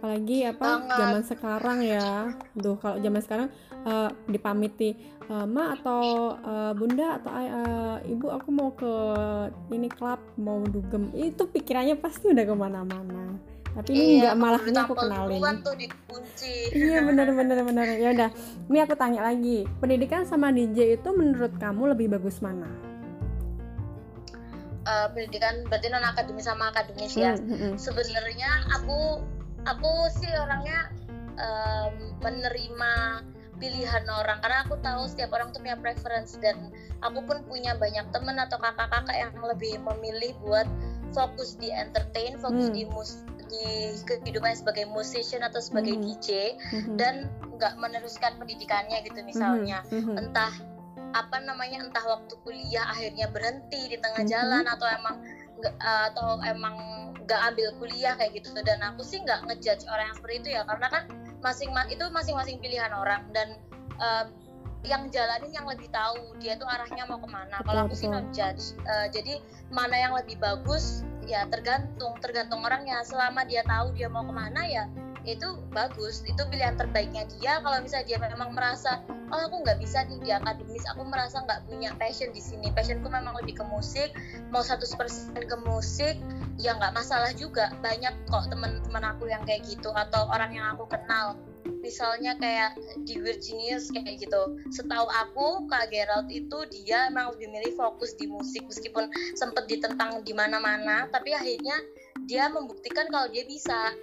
[0.00, 2.32] apalagi apa zaman sekarang ya.
[2.56, 3.48] Duh kalau zaman sekarang
[3.84, 4.96] uh, dipamiti
[5.28, 8.92] uh, ma atau uh, bunda atau uh, ibu aku mau ke
[9.76, 11.12] ini klub mau dugem.
[11.12, 13.36] Itu pikirannya pasti udah ke mana-mana.
[13.70, 15.40] Tapi ini iya, nggak malah ini aku kenalin.
[15.62, 15.74] tuh
[16.74, 18.30] iya bener bener bener ya udah
[18.72, 19.68] ini aku tanya lagi.
[19.84, 22.66] Pendidikan sama DJ itu menurut kamu lebih bagus mana?
[24.80, 27.36] Uh, pendidikan berarti non akademis sama akademis ya?
[27.36, 27.74] Hmm, hmm, hmm.
[27.76, 28.48] sebenarnya
[28.80, 29.20] aku
[29.68, 30.88] aku sih orangnya
[31.36, 32.92] um, menerima
[33.60, 36.72] pilihan orang karena aku tahu setiap orang tuh punya preference dan
[37.04, 40.64] aku pun punya banyak temen atau kakak-kakak yang lebih memilih buat
[41.12, 42.76] fokus di entertain, fokus hmm.
[42.76, 43.20] di mus
[43.50, 46.02] di kehidupan sebagai musician atau sebagai hmm.
[46.06, 46.28] DJ
[46.70, 46.96] hmm.
[46.96, 47.26] dan
[47.58, 50.06] nggak meneruskan pendidikannya gitu misalnya hmm.
[50.06, 50.16] Hmm.
[50.22, 50.54] entah
[51.10, 54.30] apa namanya entah waktu kuliah akhirnya berhenti di tengah hmm.
[54.30, 55.18] jalan atau emang
[55.80, 56.76] atau emang
[57.24, 58.54] nggak ambil kuliah kayak gitu.
[58.60, 61.02] Dan aku sih nggak ngejudge orang yang seperti itu ya karena kan
[61.40, 63.28] masing itu masing-masing pilihan orang.
[63.30, 63.56] Dan
[64.00, 64.26] uh,
[64.80, 67.60] yang jalanin yang lebih tahu dia tuh arahnya mau ke mana.
[67.60, 73.04] Kalau aku sih non judge uh, jadi mana yang lebih bagus ya tergantung tergantung orangnya.
[73.04, 74.84] Selama dia tahu dia mau ke mana ya
[75.28, 76.24] itu bagus.
[76.24, 77.60] Itu pilihan terbaiknya dia.
[77.60, 81.70] Kalau misalnya dia memang merasa oh aku nggak bisa nih di akademis aku merasa nggak
[81.70, 82.70] punya passion di sini.
[82.74, 84.10] Passionku memang lebih ke musik
[84.50, 86.18] mau 100% ke musik
[86.58, 87.70] ya nggak masalah juga.
[87.80, 91.38] Banyak kok teman-teman aku yang kayak gitu atau orang yang aku kenal.
[91.80, 92.76] Misalnya kayak
[93.08, 94.60] di Virginius kayak gitu.
[94.68, 100.20] Setahu aku Kak Gerald itu dia emang lebih milih fokus di musik meskipun sempet ditentang
[100.20, 101.76] di mana-mana tapi akhirnya
[102.28, 103.96] dia membuktikan kalau dia bisa.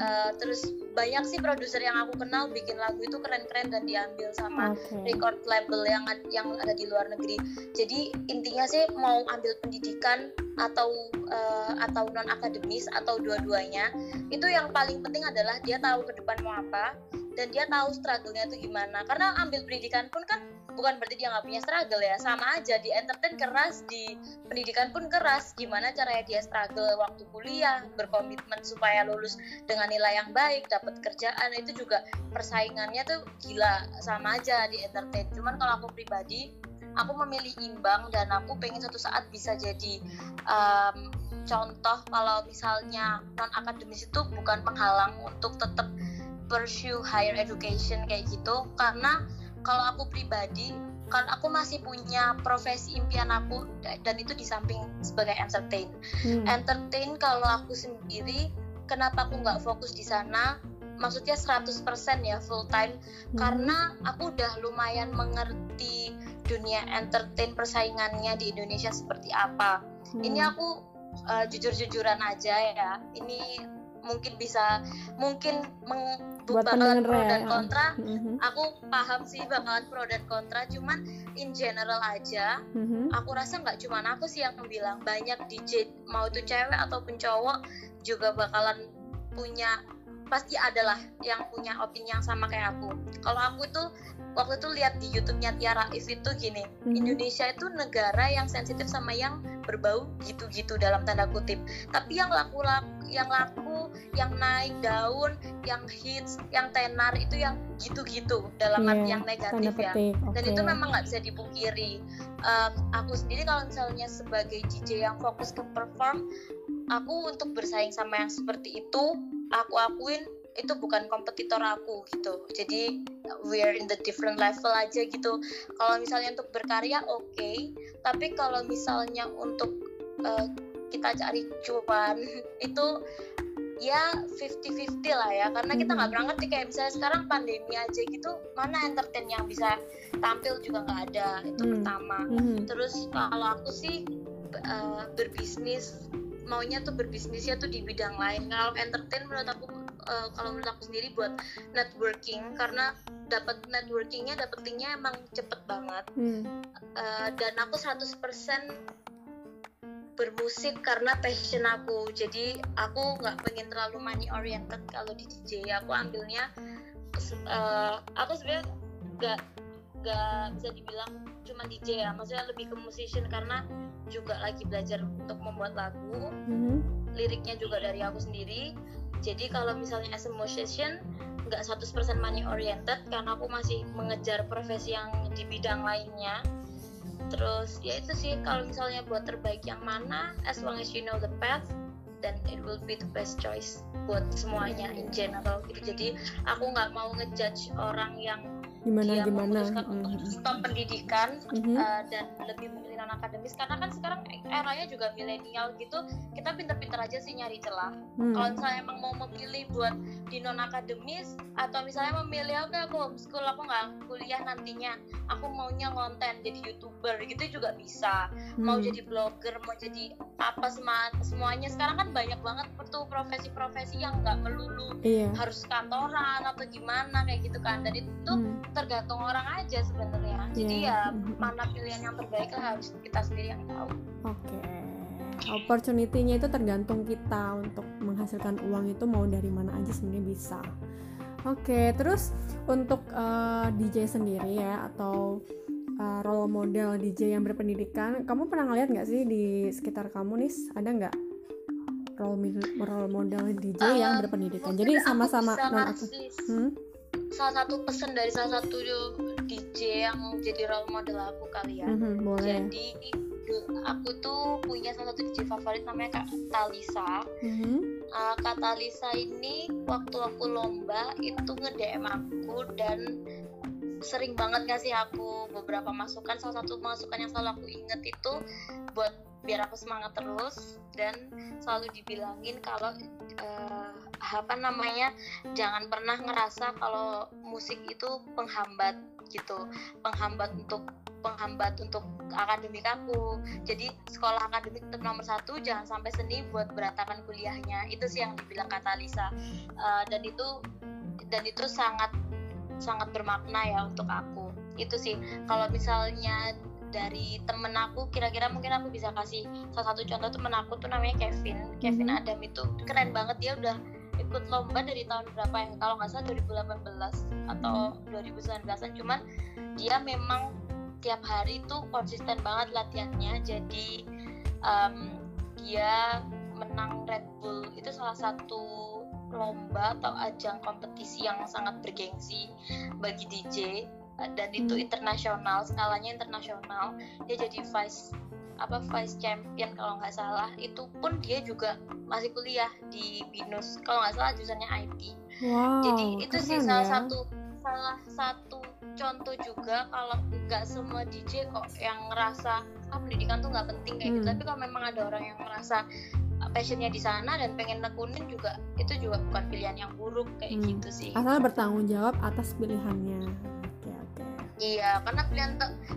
[0.00, 4.74] Uh, terus banyak sih produser yang aku kenal bikin lagu itu keren-keren dan diambil sama
[4.74, 5.14] okay.
[5.14, 7.38] record label yang yang ada di luar negeri
[7.74, 10.90] jadi intinya sih mau ambil pendidikan atau
[11.30, 13.94] uh, atau non akademis atau dua-duanya
[14.34, 16.98] itu yang paling penting adalah dia tahu ke depan mau apa
[17.38, 20.42] dan dia tahu struggle-nya itu gimana karena ambil pendidikan pun kan
[20.78, 22.14] bukan berarti dia nggak punya struggle ya.
[22.22, 24.14] Sama aja di entertain keras di
[24.46, 25.50] pendidikan pun keras.
[25.58, 29.34] Gimana caranya dia struggle waktu kuliah berkomitmen supaya lulus
[29.66, 31.50] dengan nilai yang baik dapat kerjaan.
[31.58, 33.90] Itu juga persaingannya tuh gila.
[33.98, 35.26] Sama aja di entertain.
[35.34, 36.54] Cuman kalau aku pribadi
[36.94, 40.02] aku memilih imbang dan aku pengen suatu saat bisa jadi
[40.50, 41.10] um,
[41.46, 45.86] contoh kalau misalnya non akademis itu bukan penghalang untuk tetap
[46.48, 48.66] pursue higher education kayak gitu.
[48.74, 49.22] Karena
[49.62, 50.74] kalau aku pribadi
[51.08, 55.88] kan aku masih punya profesi impian aku dan itu di samping sebagai entertain
[56.20, 56.44] hmm.
[56.44, 58.52] entertain kalau aku sendiri
[58.84, 60.60] kenapa aku nggak fokus di sana
[61.00, 61.80] maksudnya 100%
[62.28, 62.92] ya full time
[63.32, 63.40] hmm.
[63.40, 66.12] karena aku udah lumayan mengerti
[66.44, 70.24] dunia entertain persaingannya di Indonesia seperti apa Hmm.
[70.24, 70.80] ini aku
[71.28, 73.60] uh, jujur-jujuran aja ya ini
[74.08, 74.80] mungkin bisa
[75.20, 76.02] mungkin meng,
[76.48, 77.48] Buat bakalan pro dan ya.
[77.52, 78.40] kontra Mhm.
[78.40, 81.04] aku paham sih bakalan pro dan kontra cuman
[81.36, 83.12] in general aja Mhm.
[83.12, 87.68] aku rasa nggak cuman aku sih yang bilang banyak DJ mau itu cewek ataupun cowok
[88.00, 88.88] juga bakalan
[89.36, 89.84] punya
[90.28, 93.82] pasti adalah yang punya opini yang sama kayak aku kalau aku itu
[94.36, 96.94] waktu itu lihat di YouTube-nya Tiara If itu gini Mhm.
[96.94, 101.60] Indonesia itu negara yang sensitif sama yang berbau gitu-gitu dalam tanda kutip
[101.92, 105.32] tapi yang laku laku yang laku yang naik daun
[105.64, 110.14] yang hits yang tenar itu yang gitu-gitu dalam Iya, arti yang negatif ya petik.
[110.32, 111.92] dan itu memang nggak bisa dipungkiri
[112.38, 116.30] Eh, aku sendiri kalau misalnya sebagai DJ yang fokus ke perform
[116.86, 119.04] aku untuk bersaing sama yang seperti itu
[119.50, 120.22] aku akuin
[120.58, 122.98] itu bukan kompetitor aku gitu jadi
[123.46, 125.38] we're in the different level aja gitu
[125.78, 127.52] kalau misalnya untuk berkarya oke
[128.02, 129.70] tapi kalau misalnya untuk
[130.20, 130.46] eh,
[130.90, 132.18] kita cari cuan
[132.66, 132.86] itu
[133.78, 136.14] ya 50-50 lah ya karena kita nggak Mhm.
[136.14, 139.78] pernah ngerti kayak misalnya sekarang pandemi aja gitu mana entertain yang bisa
[140.18, 141.72] tampil juga nggak ada itu Hmm.
[141.78, 142.66] pertama Mhm.
[142.66, 144.02] terus kalau aku sih
[144.66, 145.94] uh, berbisnis
[146.48, 149.67] maunya tuh berbisnisnya tuh di bidang lain kalau entertain menurut aku
[150.08, 151.36] uh, kalau menurut aku sendiri buat
[151.76, 152.96] networking karena
[153.28, 156.04] dapat networkingnya dapat linknya emang cepet banget.
[156.16, 156.42] Hmm.
[156.96, 158.16] Uh, dan aku 100%
[160.18, 162.10] bermusik karena passion aku.
[162.16, 166.50] Jadi aku nggak pengen terlalu money oriented kalau di DJ aku ambilnya
[167.46, 168.64] uh, aku sebenarnya
[169.18, 169.40] nggak
[170.02, 171.12] nggak bisa dibilang
[171.46, 172.10] cuma DJ ya.
[172.16, 173.62] Maksudnya lebih ke musician karena
[174.08, 176.32] juga lagi belajar untuk membuat lagu.
[176.48, 176.96] Mhm.
[177.18, 178.78] liriknya juga dari aku sendiri
[179.22, 180.98] jadi kalau misalnya as a musician
[181.48, 181.88] nggak 100%
[182.20, 186.44] money oriented karena aku masih mengejar profesi yang di bidang lainnya
[187.28, 191.16] terus ya itu sih kalau misalnya buat terbaik yang mana as long as you know
[191.20, 191.64] the path
[192.20, 196.90] then it will be the best choice buat semuanya in general gitu jadi aku nggak
[196.92, 198.40] mau ngejudge orang yang
[198.82, 199.44] Gimana dia gimana?
[199.50, 201.76] memutuskan untuk stop pendidikan Mhm.
[201.76, 206.02] uh, dan lebih memilih non akademis karena kan sekarang eranya juga milenial gitu
[206.34, 208.34] kita pinter-pinter aja sih nyari celah Hmm.
[208.34, 209.94] kalau misalnya emang mau memilih buat
[210.26, 215.88] di non akademis atau misalnya memilih oke aku homeschool aku nggak kuliah nantinya aku maunya
[215.88, 218.26] konten jadi youtuber gitu juga bisa
[218.58, 218.84] mau Hmm.
[218.84, 224.40] jadi blogger mau jadi apa semua semuanya sekarang kan banyak banget tuh profesi-profesi yang nggak
[224.40, 225.30] melulu Iya.
[225.36, 228.58] harus kantoran atau gimana kayak gitu kan dan itu Hmm.
[228.72, 230.88] tergantung orang aja sebenarnya jadi Iya.
[230.88, 231.36] ya Mhm.
[231.38, 233.88] mana pilihan yang terbaik harus kita sendiri yang tahu
[234.26, 234.60] Oke.
[235.48, 240.60] Opportunity-nya itu tergantung kita untuk menghasilkan uang itu mau dari mana aja sebenarnya bisa.
[241.46, 242.34] Oke, terus
[242.66, 245.38] untuk eh, DJ sendiri ya atau
[245.94, 250.52] eh, role model DJ yang berpendidikan, kamu pernah ngeliat nggak sih di sekitar kamu nih
[250.74, 251.14] ada nggak
[252.18, 252.36] role
[252.82, 254.74] role model DJ yang Eh, berpendidikan?
[254.74, 256.04] Jadi sama-sama non aku.
[256.50, 256.70] Hmm?
[257.32, 258.76] salah satu pesan dari salah satu
[259.48, 262.44] DJ yang jadi role model aku kali ya Mhm, boleh.
[262.44, 262.86] jadi
[263.88, 268.04] aku tuh punya salah satu DJ favorit namanya Kak Talisa Mhm.
[268.08, 273.24] Uh, Kak Talisa ini waktu aku lomba itu nge-DM aku dan
[273.98, 278.32] sering banget ngasih aku beberapa masukan salah satu masukan yang selalu aku inget itu
[278.94, 279.10] buat
[279.42, 281.14] biar aku semangat terus dan
[281.58, 282.92] selalu dibilangin kalau
[283.40, 285.14] uh, apa namanya
[285.54, 289.68] jangan pernah ngerasa kalau musik itu penghambat gitu
[290.02, 290.88] penghambat untuk
[291.20, 293.42] penghambat untuk akademik aku.
[293.66, 297.90] Jadi sekolah akademik tetap nomor satu jangan sampai seni buat berantakan kuliahnya.
[297.90, 299.30] Itu sih yang dibilang kata Lisa.
[299.74, 300.46] Uh, dan itu
[301.28, 302.14] dan itu sangat
[302.78, 304.54] sangat bermakna ya untuk aku.
[304.78, 305.18] Itu sih.
[305.50, 306.54] Kalau misalnya
[306.88, 309.44] dari temen aku kira-kira mungkin aku bisa kasih
[309.76, 311.76] salah satu contoh temen aku tuh namanya Kevin.
[311.82, 312.18] Kevin Mhm.
[312.24, 313.36] Adam itu keren banget.
[313.42, 313.76] Dia udah
[314.28, 315.70] ikut lomba dari tahun berapa ya?
[315.80, 317.76] Kalau nggak salah 2018 atau
[318.12, 319.20] 2019an cuman
[319.80, 320.52] dia memang
[321.00, 323.40] tiap hari itu konsisten banget latihannya.
[323.40, 324.04] Jadi
[324.60, 325.16] um,
[325.56, 326.20] dia
[326.60, 328.62] menang Red Bull itu salah satu
[329.32, 332.48] lomba atau ajang kompetisi yang sangat bergengsi
[333.00, 333.84] bagi DJ
[334.20, 334.84] uh, dan itu Hmm.
[334.84, 336.96] internasional skalanya internasional.
[337.24, 338.12] Dia jadi vice
[338.58, 344.02] apa vice champion kalau nggak salah itu pun dia juga masih kuliah di binus kalau
[344.02, 345.02] nggak salah jurusannya IT
[345.38, 345.86] Wow.
[345.86, 346.90] jadi itu sih salah ya.
[346.98, 347.18] satu
[347.58, 348.58] salah satu
[348.92, 354.12] contoh juga kalau nggak semua DJ kok yang ngerasa ah pendidikan tuh nggak penting kayak
[354.12, 354.30] gitu Hmm.
[354.32, 355.86] tapi kalau memang ada orang yang merasa
[356.48, 360.66] passionnya di sana dan pengen nekunin juga itu juga bukan pilihan yang buruk kayak Hmm.
[360.68, 363.30] gitu sih asal bertanggung jawab atas pilihannya
[364.58, 365.52] Iya, karena pilihan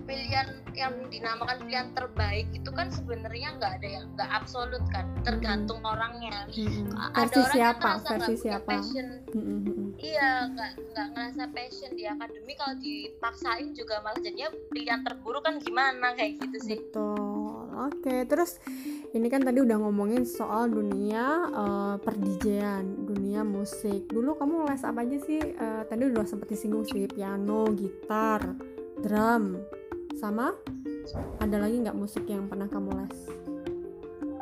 [0.06, 0.48] pilihan
[0.78, 6.46] yang dinamakan pilihan terbaik itu kan sebenarnya nggak ada yang nggak absolut kan, tergantung orangnya.
[6.48, 9.88] Versi ada orang yang siapa nggak versi punya siapa passion, mm-mm.
[9.98, 15.56] iya nggak nggak ngerasa passion di akademi kalau dipaksain juga malah jadinya pilihan terburuk kan
[15.60, 16.78] gimana kayak gitu sih.
[16.78, 18.62] betul oke terus
[19.12, 24.08] ini kan tadi udah ngomongin soal dunia uh, perdijean dunia musik.
[24.08, 25.42] Dulu kamu les apa aja sih?
[25.42, 28.40] Eh, tadi udah sempet disinggung sih piano gitar
[29.04, 29.60] drum
[30.16, 30.54] sama
[31.42, 33.18] ada lagi nggak musik yang pernah kamu les?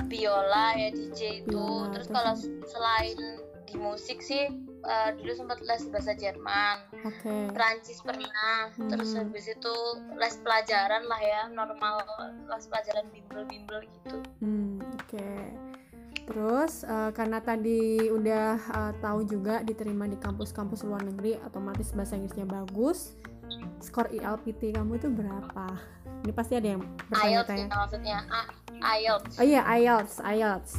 [0.09, 2.33] Biola ya DJ itu, Biola, terus terus kalau
[2.65, 3.17] selain
[3.69, 4.49] di musik sih
[4.81, 6.89] eh, dulu sempat les bahasa Jerman.
[7.05, 7.53] oke.
[7.53, 8.73] Prancis pernah.
[8.89, 9.19] Terus Hmm.
[9.23, 9.75] habis itu
[10.17, 12.01] les pelajaran lah ya normal
[12.49, 14.17] les pelajaran bimbel-bimbel gitu.
[14.41, 14.58] Hmm.
[16.39, 22.15] Terus eh, karena tadi udah eh, tahu juga diterima di kampus-kampus luar negeri, otomatis bahasa
[22.15, 23.19] Inggrisnya bagus.
[23.83, 25.67] Skor ILPT kamu itu berapa?
[26.23, 27.67] Ini pasti ada yang IELTS bertanya-tanya.
[27.67, 28.51] ya maksudnya A-
[28.95, 30.71] IELTS Oh iya, IELTS, IELTS.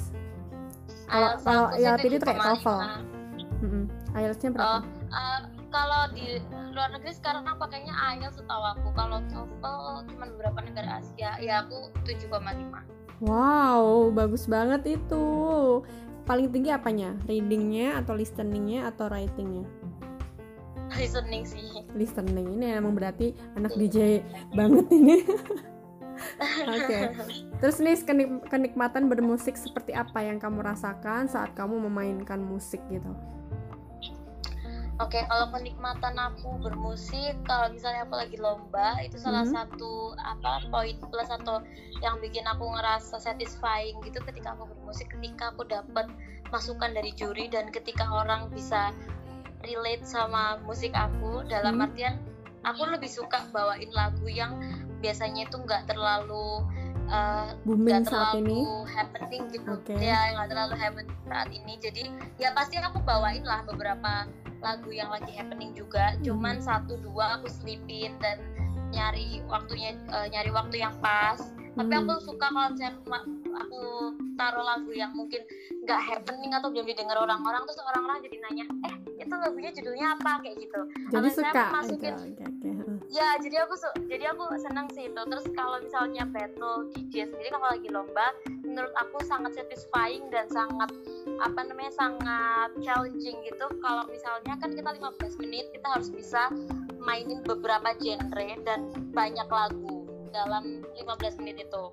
[1.05, 2.47] Kalau- IELTS kalau sih IELTS itu kayak 7,5.
[2.49, 2.81] TOEFL.
[3.61, 3.85] Mm-mm.
[4.17, 4.69] IELTS-nya berapa?
[4.71, 4.81] Oh,
[5.13, 6.27] eh, kalau di
[6.73, 9.77] luar negeri sekarang pakainya IELTS setahu aku kalau TOEFL
[10.09, 12.81] cuma beberapa negara Asia ya aku 7,5
[13.21, 15.27] Wow, bagus banget itu.
[16.25, 17.17] Paling tinggi apanya?
[17.29, 19.69] Readingnya atau listeningnya atau writingnya?
[20.99, 25.23] listening sih listening ini emang berarti anak DJ banget ini
[26.75, 26.99] oke
[27.63, 33.15] terus nih kenik- kenikmatan bermusik seperti apa yang kamu rasakan saat kamu memainkan musik gitu
[35.01, 39.53] Oke, kalau kenikmatan aku bermusik, kalau misalnya aku lagi lomba, itu salah Mhm.
[39.57, 41.65] satu apa poin plus atau
[42.05, 46.05] yang bikin aku ngerasa satisfying gitu ketika aku bermusik, ketika aku dapat
[46.53, 48.93] masukan dari juri dan ketika orang bisa
[49.65, 51.89] relate sama musik aku dalam Hmm.
[51.89, 52.15] artian
[52.61, 54.61] aku lebih suka bawain lagu yang
[55.01, 56.61] biasanya itu nggak terlalu
[57.11, 59.95] uh, booming nggak saat ini terlalu happening gitu Oke.
[59.99, 62.03] ya nggak terlalu happening saat ini jadi
[62.39, 66.23] ya pasti aku bawain lah beberapa lagu yang lagi happening juga Hmm.
[66.25, 68.41] cuman satu dua aku selipin dan
[68.91, 71.39] nyari waktunya eh, nyari waktu yang pas
[71.79, 72.03] tapi Hmm.
[72.03, 72.99] aku suka kalau misalnya
[73.55, 73.83] aku
[74.35, 75.43] taruh lagu yang mungkin
[75.87, 78.95] nggak happening atau belum didengar orang-orang terus orang-orang jadi nanya eh
[79.31, 80.81] itu lagunya judulnya apa kayak gitu.
[81.15, 82.45] Jadi saya suka masukin oke oke.
[82.51, 82.71] Oke.
[83.15, 85.23] ya jadi aku su- jadi aku senang sih itu.
[85.23, 88.27] Terus kalau misalnya battle DJ sendiri kalau lagi lomba
[88.67, 90.91] menurut aku sangat satisfying dan sangat
[91.39, 93.67] apa namanya sangat challenging gitu.
[93.79, 96.51] Kalau misalnya kan kita 15 menit kita harus bisa
[96.99, 101.85] mainin beberapa genre dan banyak lagu dalam 15 menit itu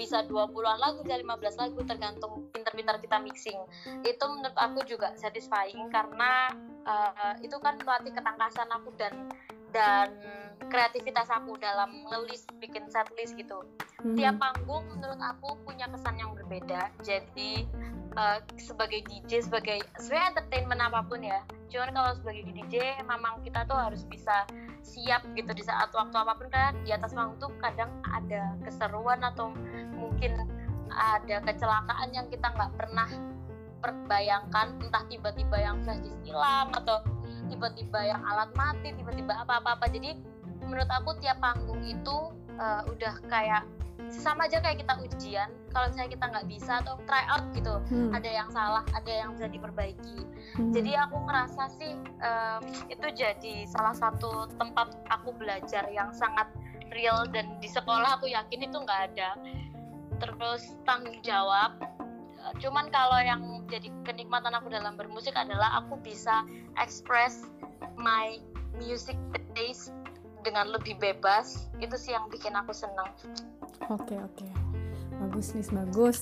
[0.00, 3.60] bisa 20-an lagu bisa 15 lagu tergantung pinter-pinter kita mixing.
[4.00, 6.48] Itu menurut aku juga satisfying karena
[6.88, 9.28] uh, itu kan melatih ketangkasan aku dan
[9.76, 10.08] dan
[10.72, 13.60] kreativitas aku dalam ngelis bikin setlist gitu.
[14.00, 14.16] Mhm.
[14.16, 16.88] tiap panggung menurut aku punya kesan yang berbeda.
[17.04, 17.68] Jadi
[18.16, 21.40] uh, sebagai DJ sebagai sebenarnya entertainment apa pun ya.
[21.70, 24.46] Cuman kalau sebagai DJ memang kita tuh harus bisa
[24.80, 26.72] siap gitu di saat waktu apa pun kan.
[26.82, 29.54] Di atas panggung tuh kadang ada keseruan atau
[29.94, 30.46] mungkin
[30.90, 33.08] ada kecelakaan yang kita nggak pernah
[33.84, 34.66] perbayangkan.
[34.82, 37.02] Entah tiba-tiba yang flash hilang atau
[37.50, 39.86] tiba-tiba yang alat mati tiba-tiba apa-apa.
[39.90, 40.18] Jadi
[40.60, 42.16] menurut aku tiap panggung itu
[42.58, 43.64] uh, udah kayak
[44.10, 47.74] sama aja kayak kita ujian kalau misalnya kita nggak bisa atau try out gitu.
[47.90, 48.10] Hmm.
[48.10, 50.18] ada yang salah ada yang bisa diperbaiki.
[50.58, 50.74] Hmm.
[50.74, 56.50] jadi aku ngerasa sih um, itu jadi salah satu tempat aku belajar yang sangat
[56.90, 59.38] real dan di sekolah aku yakin itu nggak ada.
[60.20, 61.78] Terus tanggung jawab
[62.40, 66.40] Uh, cuman kalau yang jadi kenikmatan aku dalam bermusik adalah aku bisa
[66.80, 67.44] express
[68.00, 68.40] my
[68.80, 69.16] music
[69.52, 69.92] taste
[70.40, 71.68] dengan lebih bebas.
[71.84, 73.12] Itu sih yang bikin aku senang
[73.90, 74.48] Oke oke,
[75.18, 76.18] bagus nih bagus.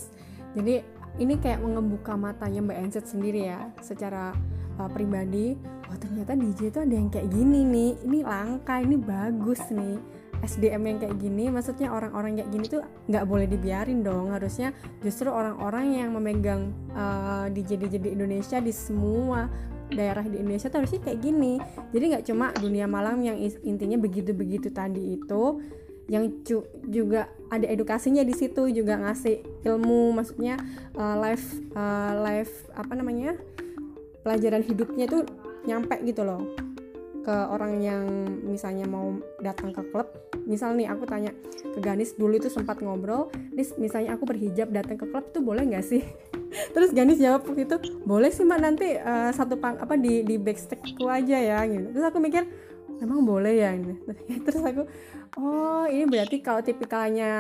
[0.56, 0.80] Jadi
[1.18, 4.32] ini kayak mengebuka matanya Mbak Enset sendiri ya, secara
[4.78, 5.58] uh, pribadi.
[5.90, 7.92] Wah ternyata DJ itu ada yang kayak gini nih.
[8.06, 9.98] Ini langka, ini bagus nih.
[10.38, 14.30] SDM yang kayak gini, maksudnya orang-orang kayak gini tuh nggak boleh dibiarin dong.
[14.30, 14.70] Harusnya
[15.02, 19.50] justru orang-orang yang memegang uh, DJ DJ di Indonesia di semua
[19.90, 21.58] daerah di Indonesia tuh harusnya kayak gini.
[21.90, 23.34] Jadi nggak cuma dunia malam yang
[23.66, 25.58] intinya begitu-begitu tadi itu,
[26.08, 30.56] yang cu- juga ada edukasinya di situ juga ngasih ilmu maksudnya
[30.96, 33.36] uh, live uh, live apa namanya
[34.24, 35.24] pelajaran hidupnya tuh
[35.68, 36.44] nyampe gitu loh.
[37.28, 38.04] Ke orang yang
[38.40, 40.08] misalnya mau datang ke klub.
[40.48, 41.28] Misal nih aku tanya
[41.60, 45.68] ke Ganis dulu itu sempat ngobrol Nis misalnya aku berhijab datang ke klub tuh boleh
[45.68, 46.00] nggak sih?
[46.74, 47.76] Terus Ganis jawab waktu itu
[48.08, 51.92] boleh sih mbak nanti uh, satu pang apa di di backstage aja ya gitu.
[51.92, 52.48] Terus aku mikir
[52.98, 53.94] memang boleh ya ini?
[54.44, 54.82] Terus aku
[55.38, 57.30] oh ini berarti kalau tipikalnya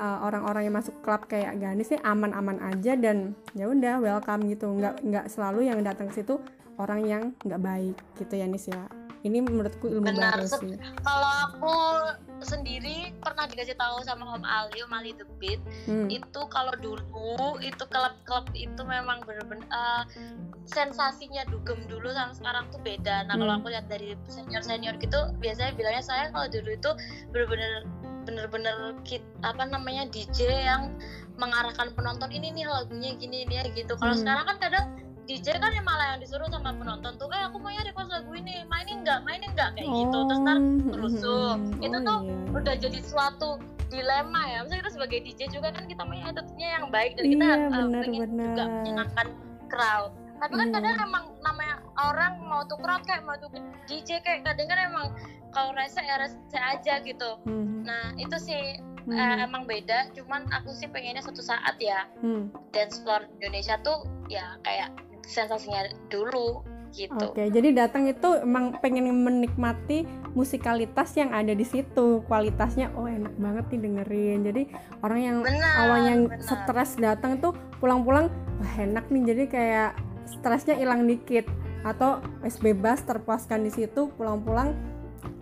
[0.00, 4.72] uh, orang-orang yang masuk klub kayak Ganis sih aman-aman aja dan ya udah welcome gitu.
[4.72, 6.40] Nggak nggak selalu yang datang ke situ
[6.80, 8.88] orang yang nggak baik gitu ya Nis ya
[9.22, 11.74] ini menurutku ilmu Benar, baru sih Kalau aku
[12.42, 16.10] sendiri pernah dikasih tahu sama Om Ali, Om Ali The Beat, hmm.
[16.10, 20.02] itu kalau dulu itu klub-klub itu memang bener-bener eh,
[20.66, 23.26] sensasinya dugem dulu sama sekarang tuh beda.
[23.30, 23.60] Nah kalau Hmm.
[23.62, 26.90] aku lihat dari senior-senior gitu, biasanya bilangnya saya kalau dulu itu
[27.30, 27.86] bener-bener
[28.22, 30.94] bener-bener kit apa namanya DJ yang
[31.38, 33.94] mengarahkan penonton ini nih lagunya gini dia gitu.
[33.98, 34.22] Kalau Hmm.
[34.22, 34.86] sekarang kan kadang
[35.22, 38.66] DJ kan yang malah yang disuruh sama penonton tuh, eh aku maunya request lagu ini,
[38.66, 40.18] mainin nggak, mainin nggak kayak gitu.
[40.26, 40.58] Terus ntar
[40.98, 41.54] rusuh.
[41.86, 42.36] Itu oh, tuh iya.
[42.58, 43.50] udah jadi suatu
[43.86, 44.58] dilema ya.
[44.66, 47.58] Misalnya kita sebagai DJ juga kan kita punya attitude-nya yang baik dan Iya, kita uh,
[47.86, 49.26] benar, pengen juga menyenangkan
[49.70, 50.10] crowd.
[50.42, 50.74] Tapi kan Iya.
[50.74, 53.50] kadang emang namanya orang mau tuh crowd kayak mau tuh
[53.86, 55.06] DJ kayak kadang kan emang
[55.54, 57.30] kalau rese ya rese aja gitu.
[57.46, 60.10] Hmm, Nah itu sih hmm, eh, emang beda.
[60.18, 62.50] Cuman aku sih pengennya suatu saat ya hmm.
[62.74, 64.90] dance floor Indonesia tuh ya kayak
[65.26, 66.62] sensasinya dulu
[66.92, 67.32] gitu.
[67.32, 70.04] Oke, jadi datang itu emang pengen menikmati
[70.36, 74.38] musikalitas yang ada di situ, kualitasnya oh enak banget nih dengerin.
[74.44, 74.62] Jadi
[75.00, 75.74] orang yang Benar.
[75.80, 76.44] awalnya benar.
[76.44, 78.28] stres datang tuh pulang-pulang
[78.60, 79.90] wah enak nih jadi kayak
[80.28, 81.48] stresnya hilang dikit
[81.82, 84.76] atau es bebas terpuaskan di situ pulang-pulang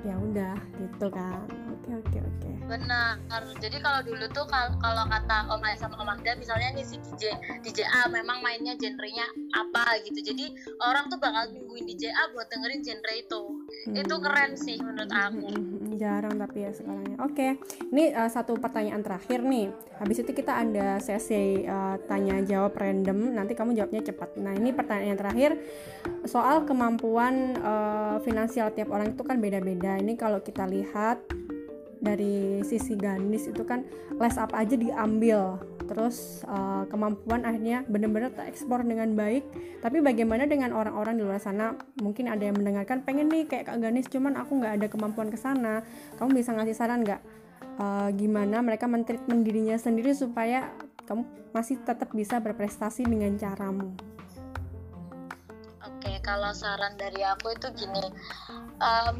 [0.07, 1.45] ya udah gitu kan.
[1.76, 2.30] Oke oke oke.
[2.70, 3.18] Benar.
[3.58, 6.96] Jadi kalau dulu tuh kal- kalau kata Om Aya sama Om Magda misalnya nih si
[7.02, 7.34] DJ
[7.66, 10.22] DJ A memang mainnya genrenya apa gitu.
[10.22, 13.42] Jadi orang tuh bakal nungguin DJ A buat dengerin genre itu.
[13.90, 14.22] Itu Hmm.
[14.22, 15.46] keren sih menurut aku.
[15.50, 17.16] Mm, jarang tapi ya sekarang ya.
[17.20, 17.48] Oke,
[17.90, 19.66] ini uh, satu pertanyaan terakhir nih.
[19.98, 23.34] Habis itu kita ada sesi uh, tanya jawab random.
[23.34, 24.38] Nanti kamu jawabnya cepat.
[24.38, 25.58] Nah ini pertanyaan terakhir
[26.22, 29.98] soal kemampuan uh, finansial tiap orang itu kan beda-beda.
[29.98, 31.18] Ini kalau kita lihat
[32.01, 33.84] dari sisi Ganis itu kan
[34.16, 35.61] les apa aja diambil.
[35.84, 39.44] Terus uh, kemampuan akhirnya benar-benar terekspor dengan baik.
[39.84, 41.76] Tapi bagaimana dengan orang-orang di luar sana?
[42.01, 45.38] Mungkin ada yang mendengarkan pengen nih kayak Kak Ganis cuman aku nggak ada kemampuan ke
[45.38, 45.84] sana.
[46.16, 47.20] Kamu bisa ngasih saran nggak?
[47.80, 50.68] Uh, gimana mereka mentreatment dirinya sendiri supaya
[51.09, 51.24] kamu
[51.57, 53.96] masih tetap bisa berprestasi dengan caramu
[56.01, 58.09] Oke, kalau saran dari aku itu gini,
[58.80, 59.16] em,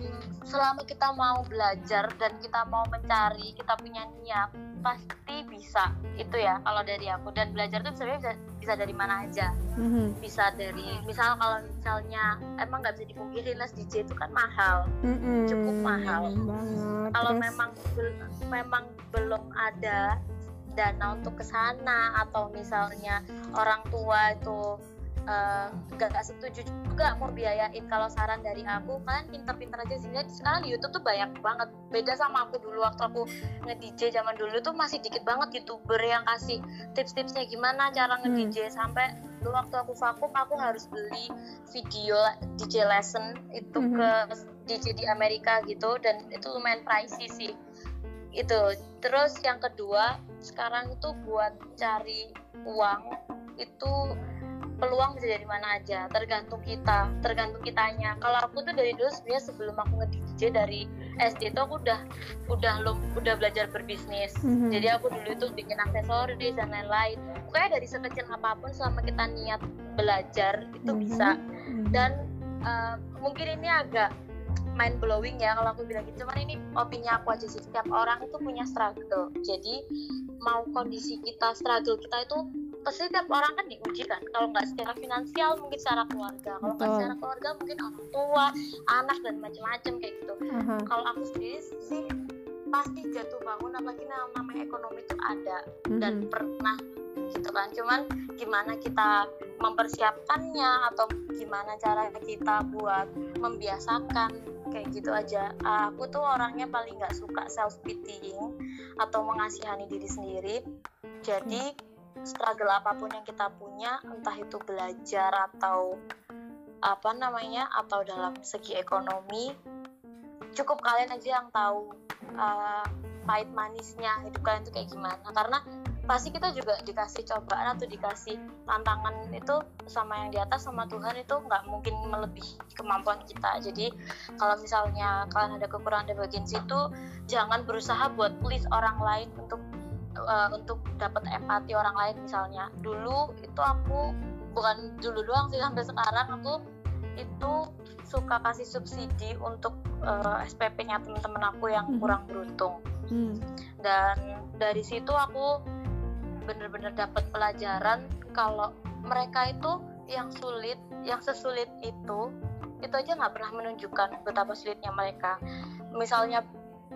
[0.49, 4.49] selama kita mau belajar dan kita mau mencari, kita punya niat,
[4.81, 5.93] pasti bisa.
[6.17, 7.37] Itu ya kalau dari aku.
[7.37, 9.53] Dan belajar itu sebenarnya bisa, bisa dari mana aja.
[9.77, 10.25] Mhm.
[10.25, 14.89] Bisa dari, misal kalau misalnya emang nggak bisa dipungkiri les DJ itu kan mahal.
[15.05, 16.33] Mm-mm, Cukup mahal.
[16.33, 18.17] banget Kalau Terus, memang bel-
[18.49, 20.17] memang belum ada
[20.73, 23.21] dana untuk ke sana atau misalnya
[23.53, 24.81] orang tua itu
[25.95, 28.99] nggak nggak setuju juga mau biayain kalau saran dari aku.
[29.05, 30.09] Kalian pinter-pinter aja sih.
[30.11, 31.69] Lihat sekarang di YouTube tuh banyak banget.
[31.93, 32.83] Beda sama aku dulu.
[32.83, 33.23] Waktu aku
[33.69, 36.59] nge-DJ zaman dulu tuh masih dikit banget youtuber yang kasih
[36.97, 41.33] tips-tipsnya gimana cara nge-DJ sampai dulu waktu aku vakum aku harus beli
[41.73, 42.17] video
[42.61, 43.97] DJ lesson itu Mhm.
[43.97, 44.11] ke
[44.69, 45.97] DJ di Amerika gitu.
[46.01, 47.53] Dan itu lumayan pricey sih.
[48.31, 52.31] Itu terus yang kedua sekarang itu buat cari
[52.63, 53.03] uang
[53.61, 53.93] itu
[54.81, 58.17] peluang bisa dari mana aja tergantung kita tergantung kitanya.
[58.19, 60.81] Kalau aku tuh dari dulu sebenarnya sebelum aku nge-DJ dari
[61.21, 62.01] SD tuh aku udah
[62.49, 64.33] udah lum, udah belajar berbisnis.
[64.41, 64.73] Mhm.
[64.73, 67.21] jadi aku dulu itu bikin aksesoris dan lain-lain.
[67.47, 69.61] Pokoknya dari sekecil apa pun selama kita niat
[69.95, 71.01] belajar itu Mhm.
[71.05, 71.29] bisa.
[71.37, 71.85] Mhm.
[71.93, 72.11] dan
[72.65, 74.11] uh, mungkin ini agak
[74.75, 76.25] mind blowing ya kalau aku bilang gitu.
[76.25, 77.61] Cuman ini opini aku aja sih.
[77.61, 79.29] Setiap orang itu punya struggle.
[79.45, 79.85] Jadi
[80.41, 82.39] mau kondisi kita struggle kita itu
[82.81, 84.23] pasti setiap orang kan diuji kan.
[84.33, 86.53] Kalau nggak secara finansial mungkin secara keluarga.
[86.61, 88.47] Kalau nggak secara keluarga mungkin orang tua
[88.89, 90.35] anak dan macam-macam kayak gitu.
[90.51, 90.77] Aha.
[90.89, 92.05] kalau aku sendiri sih
[92.71, 95.59] pasti jatuh bangun apalagi namanya ekonomi itu ada
[95.99, 96.31] dan Mhm.
[96.31, 96.77] pernah
[97.35, 97.69] gitu kan.
[97.75, 98.01] Cuman
[98.39, 99.27] gimana kita
[99.61, 104.31] mempersiapkannya atau gimana cara kita buat membiasakan
[104.71, 105.51] kayak gitu aja.
[105.91, 108.39] Aku tuh orangnya paling nggak suka self pitying
[109.03, 110.57] atau mengasihani diri sendiri.
[111.21, 111.75] Jadi
[112.27, 115.97] struggle apa pun yang kita punya entah itu belajar atau
[116.81, 119.53] apa namanya atau dalam segi ekonomi
[120.57, 121.93] cukup kalian aja yang tahu
[122.35, 122.85] uh,
[123.25, 125.29] pahit manisnya hidup kalian tuh kayak gimana.
[125.31, 125.59] Karena
[126.09, 128.35] pasti kita juga dikasih cobaan atau dikasih
[128.67, 129.57] tantangan itu
[129.87, 133.63] sama yang di atas sama Tuhan itu nggak mungkin melebihi kemampuan kita.
[133.63, 133.95] Jadi
[134.35, 136.91] kalau misalnya kalian ada kekurangan di bagian situ
[137.31, 139.63] jangan berusaha buat please orang lain untuk
[140.25, 144.13] uh, untuk dapat empati orang lain misalnya dulu itu aku
[144.53, 146.55] bukan dulu doang sih sampai sekarang aku
[147.19, 147.53] itu
[148.07, 151.99] suka kasih subsidi untuk uh, SPP-nya teman-teman aku yang Mhm.
[152.03, 153.43] kurang beruntung Hmm.
[153.83, 154.15] dan
[154.59, 155.59] dari situ aku
[156.47, 158.71] bener-bener dapat pelajaran kalau
[159.03, 162.31] mereka itu yang sulit yang sesulit itu
[162.81, 165.43] itu aja nggak pernah menunjukkan betapa sulitnya mereka
[165.91, 166.43] misalnya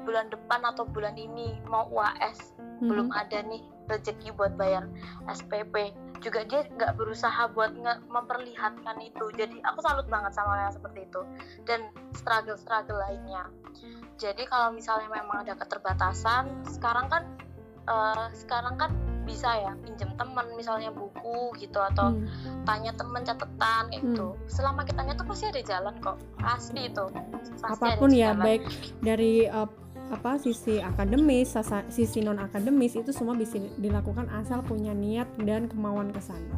[0.07, 2.89] bulan depan atau bulan ini mau UAS Mhm.
[2.89, 4.89] belum ada nih rezeki buat bayar
[5.29, 10.73] SPP juga dia nggak berusaha buat nge- memperlihatkan itu jadi aku salut banget sama yang
[10.73, 11.21] seperti itu
[11.63, 13.45] dan struggle struggle lainnya
[14.17, 17.23] jadi kalau misalnya memang ada keterbatasan sekarang kan
[17.85, 18.89] eh, sekarang kan
[19.25, 22.29] bisa ya pinjam teman misalnya buku gitu atau Hmm.
[22.65, 24.13] tanya temen catatan kayak Hmm.
[24.13, 27.05] gitu selama kitanya tuh pasti ada jalan kok pasti itu
[27.59, 28.45] pasti apa pun ada ya jalan.
[28.45, 28.63] baik
[29.01, 29.69] dari uh,
[30.07, 35.67] apa sisi akademis sasa- sisi non akademis itu semua bisa dilakukan asal punya niat dan
[35.67, 36.57] kemauan ke sana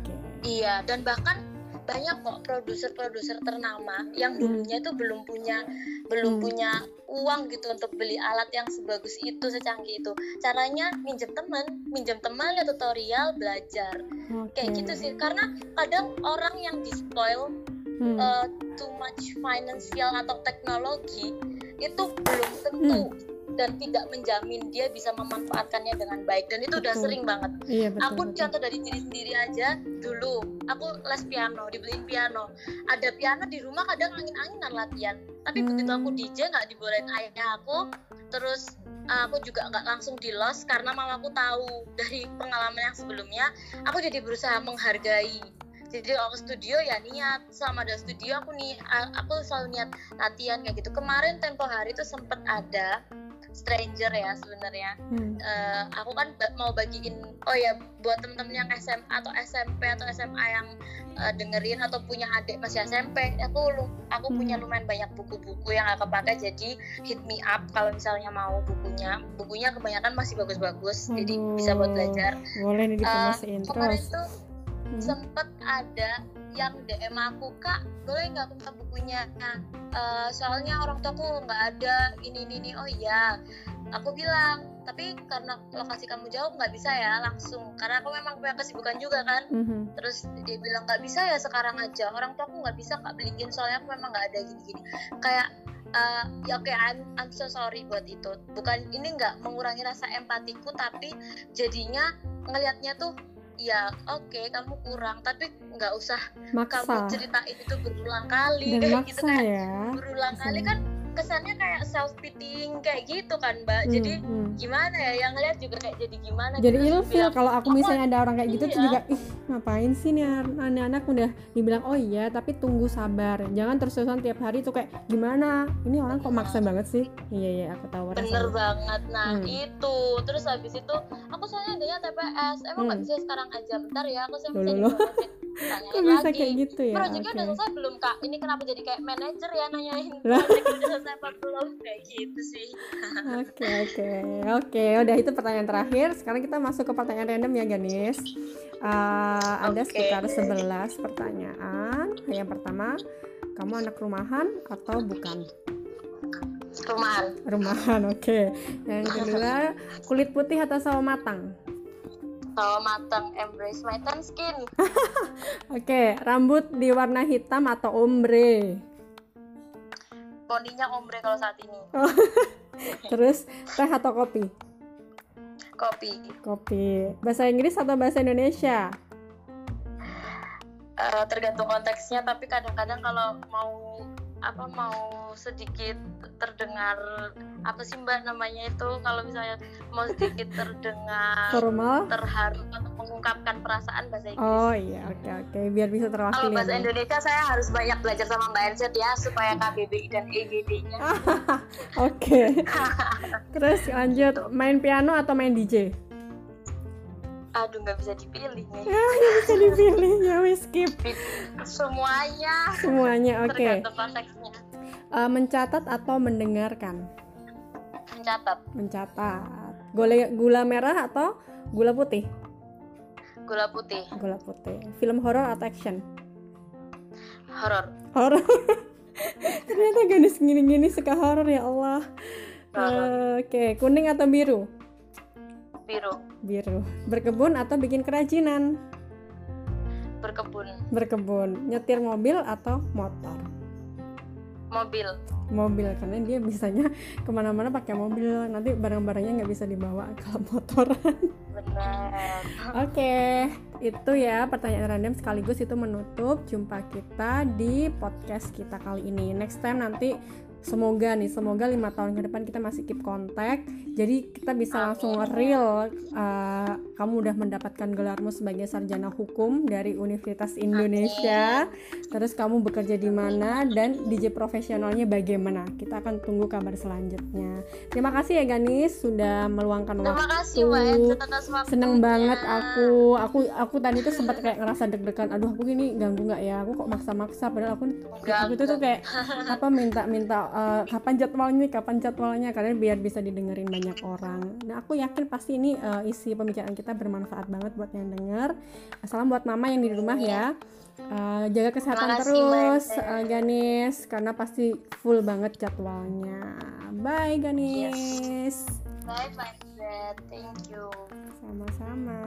[0.00, 1.38] oke Iya, dan bahkan
[1.82, 4.40] banyak kok produser-produser ternama yang Hmm.
[4.40, 5.66] dulunya itu belum punya
[6.06, 6.42] belum Hmm.
[6.42, 6.70] punya
[7.06, 10.12] uang gitu untuk beli alat yang sebagus itu, secanggih itu.
[10.38, 13.98] Caranya minjem teman, minjem teman ya tutorial, belajar.
[14.30, 15.10] oke Kayak gitu sih.
[15.16, 17.50] Karena kadang orang yang di spoil
[17.98, 18.16] Hmm.
[18.16, 21.34] uh, too much financial atau teknologi
[21.82, 23.02] itu belum tentu
[23.52, 26.48] dan tidak menjamin dia bisa memanfaatkannya dengan baik.
[26.48, 27.04] Dan itu udah Betul.
[27.04, 27.52] sering banget.
[27.68, 28.36] Iya betul, aku betul.
[28.38, 29.68] contoh dari diri sendiri aja
[30.00, 30.36] dulu.
[30.72, 32.48] Aku les piano dibeliin piano.
[32.88, 35.16] Ada piano di rumah kadang angin-anginan latihan.
[35.44, 35.68] Tapi Hmm.
[35.74, 37.92] begitu aku DJ nggak dibolehin ayah aku.
[38.32, 38.80] Terus
[39.12, 41.68] uh, aku juga nggak langsung di los karena mamaku tahu
[42.00, 43.52] dari pengalaman yang sebelumnya
[43.84, 45.42] aku jadi berusaha menghargai
[45.92, 47.40] jadi kalau ke studio ya niat.
[47.52, 48.80] Selama ada studio aku nih
[49.12, 50.90] aku selalu niat latihan kayak gitu.
[50.90, 53.04] Kemarin tempo hari itu sempet ada
[53.52, 54.90] stranger ya sebenarnya.
[55.12, 55.36] Hmm.
[55.36, 60.40] eh, aku kan mau bagiin oh ya buat temen-temen yang SMA atau SMP atau SMA
[60.48, 60.66] yang
[61.12, 63.68] eh, dengerin atau punya adik masih SMP aku
[64.08, 64.38] aku Hmm.
[64.40, 66.40] punya lumayan banyak buku-buku yang aku pakai.
[66.40, 69.20] Jadi hit me up kalau misalnya mau bukunya.
[69.36, 72.40] Bukunya kebanyakan masih bagus-bagus jadi bisa buat belajar.
[72.64, 74.26] Boleh nih Eh, dipromosiin kemarin terus tuh
[74.92, 75.00] Hmm.
[75.00, 76.20] sempet ada
[76.52, 79.20] yang DM aku kak boleh nggak aku minta bukunya?
[79.40, 79.56] Nah,
[79.96, 82.70] eh, soalnya orang tuaku nggak ada ini ini ini.
[82.76, 83.40] Oh iya.
[83.92, 87.72] Aku bilang tapi karena lokasi kamu jauh nggak bisa ya langsung.
[87.80, 89.48] Karena aku memang punya kesibukan juga kan.
[89.48, 89.96] Mhm.
[89.96, 92.12] terus dia bilang nggak bisa ya sekarang aja.
[92.12, 94.82] Orang tuaku nggak bisa kak beliin soalnya aku memang nggak ada gini-gini.
[95.24, 95.48] Kayak
[95.92, 98.28] eh, ya oke I'm, I'm so sorry buat itu.
[98.52, 101.16] Bukan ini nggak mengurangi rasa empatiku tapi
[101.56, 102.12] jadinya
[102.44, 103.16] ngelihatnya tuh
[103.60, 108.96] ya oke kamu kurang tapi nggak usah kamu maksa ceritain itu berulang kali dan kayak
[109.00, 109.42] maksa gitu kan.
[109.44, 109.70] ya.
[109.96, 110.78] Berulang kali kan
[111.12, 114.46] kesannya kayak self pitying kayak gitu kan mbak Hmm, jadi hmm.
[114.54, 116.88] gimana ya yang ngeliat juga kayak jadi gimana jadi gitu.
[116.94, 120.10] Ilfil kalau aku "Aku- misalnya ada orang kayak gitu tuh iya." juga ih ngapain sih
[120.10, 120.24] nih
[120.58, 125.50] anak-anak udah dibilang oh iya tapi tunggu sabar jangan terus-terusan tiap hari tuh kayak gimana
[125.82, 128.48] ini orang kok maksa banget sih iya iya aku tahu bener rasanya.
[128.50, 129.44] banget nah Hmm.
[129.44, 130.94] itu terus habis itu
[131.28, 133.04] aku soalnya adanya TPS emang nggak Hmm.
[133.04, 135.12] bisa sekarang aja bentar ya aku saya bisa dipromosin
[135.92, 137.34] kok bisa lagi kayak gitu ya Proyeknya Oke.
[137.34, 138.16] udah selesai belum kak?
[138.20, 140.40] Ini kenapa jadi kayak manajer ya nanyain Lah.
[140.40, 141.68] proyeknya udah selesai apa belum?
[141.82, 142.66] Kayak gitu sih.
[143.42, 144.10] Oke oke.
[144.62, 146.14] Oke udah itu pertanyaan terakhir.
[146.14, 148.18] Sekarang kita masuk ke pertanyaan random ya Ganis.
[148.78, 152.14] Eh, ada sekitar 11 pertanyaan.
[152.30, 152.94] Yang pertama
[153.58, 155.42] kamu anak rumahan atau bukan?
[156.86, 157.26] Rumahan.
[157.50, 158.40] Rumahan oke.
[158.86, 159.74] Yang kedua
[160.06, 161.50] kulit putih atau sawo matang?
[162.52, 164.68] Kalau matang embrace my tan skin.
[165.76, 168.76] Oke rambut di warna hitam atau ombre
[170.52, 171.80] Poninya ombre kalau saat ini.
[173.10, 174.44] Terus teh atau kopi?
[175.80, 176.12] Kopi.
[176.44, 177.08] Kopi.
[177.24, 178.92] Bahasa Inggris atau bahasa Indonesia?
[180.92, 183.72] Eh, Tergantung konteksnya Tapi kadang-kadang kalau mau
[184.42, 185.96] apa mau sedikit
[186.36, 186.98] terdengar
[187.64, 188.88] apa sih mbak namanya itu?
[189.00, 189.56] Kalau misalnya
[189.88, 192.04] mau sedikit terdengar formal?
[192.12, 196.72] terharu atau mengungkapkan perasaan bahasa Inggris oh iya oke oke biar bisa Kalau terwakili bahasa
[196.72, 196.78] ya.
[196.78, 200.98] Indonesia saya harus banyak belajar sama Mbak Enset ya supaya KBBI dan EGD-nya.
[202.08, 202.42] Oke.
[203.54, 205.92] Terus lanjut main piano atau main DJ?
[207.52, 208.84] Aduh nggak bisa dipilih nih.
[209.44, 210.88] Bisa dipilih ya wis skip
[211.68, 213.44] Semuanya semuanya.
[213.44, 213.60] Oke.
[213.60, 214.52] tergantung konteksnya.
[215.12, 217.04] Eh, mencatat atau mendengarkan?
[218.16, 219.72] Mencatat Mencatat.
[219.92, 221.36] Gula gula merah atau
[221.76, 222.24] gula putih?
[223.44, 224.78] Gula putih, Gula putih.
[224.98, 226.00] Film horor atau action?
[227.52, 228.40] horor, Horor.
[229.68, 232.00] Ternyata gadis gini-gini suka horor ya Allah.
[232.72, 233.44] Horor.
[233.44, 234.60] Oke, kuning atau biru?
[235.82, 236.80] biru, Biru.
[237.10, 238.80] Berkebun atau bikin kerajinan?
[240.22, 241.66] berkebun, Berkebun.
[241.68, 243.34] Nyetir mobil atau motor?
[244.72, 245.04] mobil
[245.52, 246.88] mobil karena dia bisanya
[247.20, 250.96] ke mana-mana pakai mobil nanti barang-barangnya nggak bisa dibawa kalau motoran
[252.76, 253.14] oke
[253.82, 259.34] itu ya pertanyaan random sekaligus itu menutup jumpa kita di podcast kita kali ini.
[259.34, 260.14] Next time nanti
[260.62, 265.20] semoga nih semoga lima tahun ke depan kita masih keep kontak jadi kita bisa langsung
[265.36, 271.66] real uh, kamu udah mendapatkan gelarmu sebagai sarjana hukum dari Universitas Indonesia.
[272.08, 275.66] Terus kamu bekerja di mana dan DJ profesionalnya bagaimana?
[275.76, 277.66] Kita akan tunggu kabar selanjutnya.
[277.90, 280.30] Terima kasih ya Ganis sudah meluangkan terima waktu.
[280.40, 285.68] kasih, Mbak, seneng banget aku aku aku tadi tuh sempat kayak ngerasa deg-degan aduh aku
[285.68, 286.62] gini ganggu nggak ya?
[286.62, 287.50] Aku kok maksa-maksa?
[287.50, 287.84] Padahal aku
[288.24, 289.04] aku itu tuh kayak
[289.50, 294.60] apa minta minta uh, kapan jadwalnya kapan jadwalnya karena biar bisa didengerin banyak orang.
[294.68, 298.54] Nah aku yakin pasti ini uh, isi pembicaraan kita bermanfaat banget buat yang denger.
[299.08, 300.52] Salam buat mama yang di rumah ya.
[301.02, 306.60] Uh, jaga kesehatan terus uh, Ganis karena pasti full banget jadwalnya.
[307.00, 307.96] Bye Ganis.
[308.28, 308.68] Yes.
[309.02, 309.56] bye bye
[310.30, 310.86] thank you.
[311.40, 312.22] Sama-sama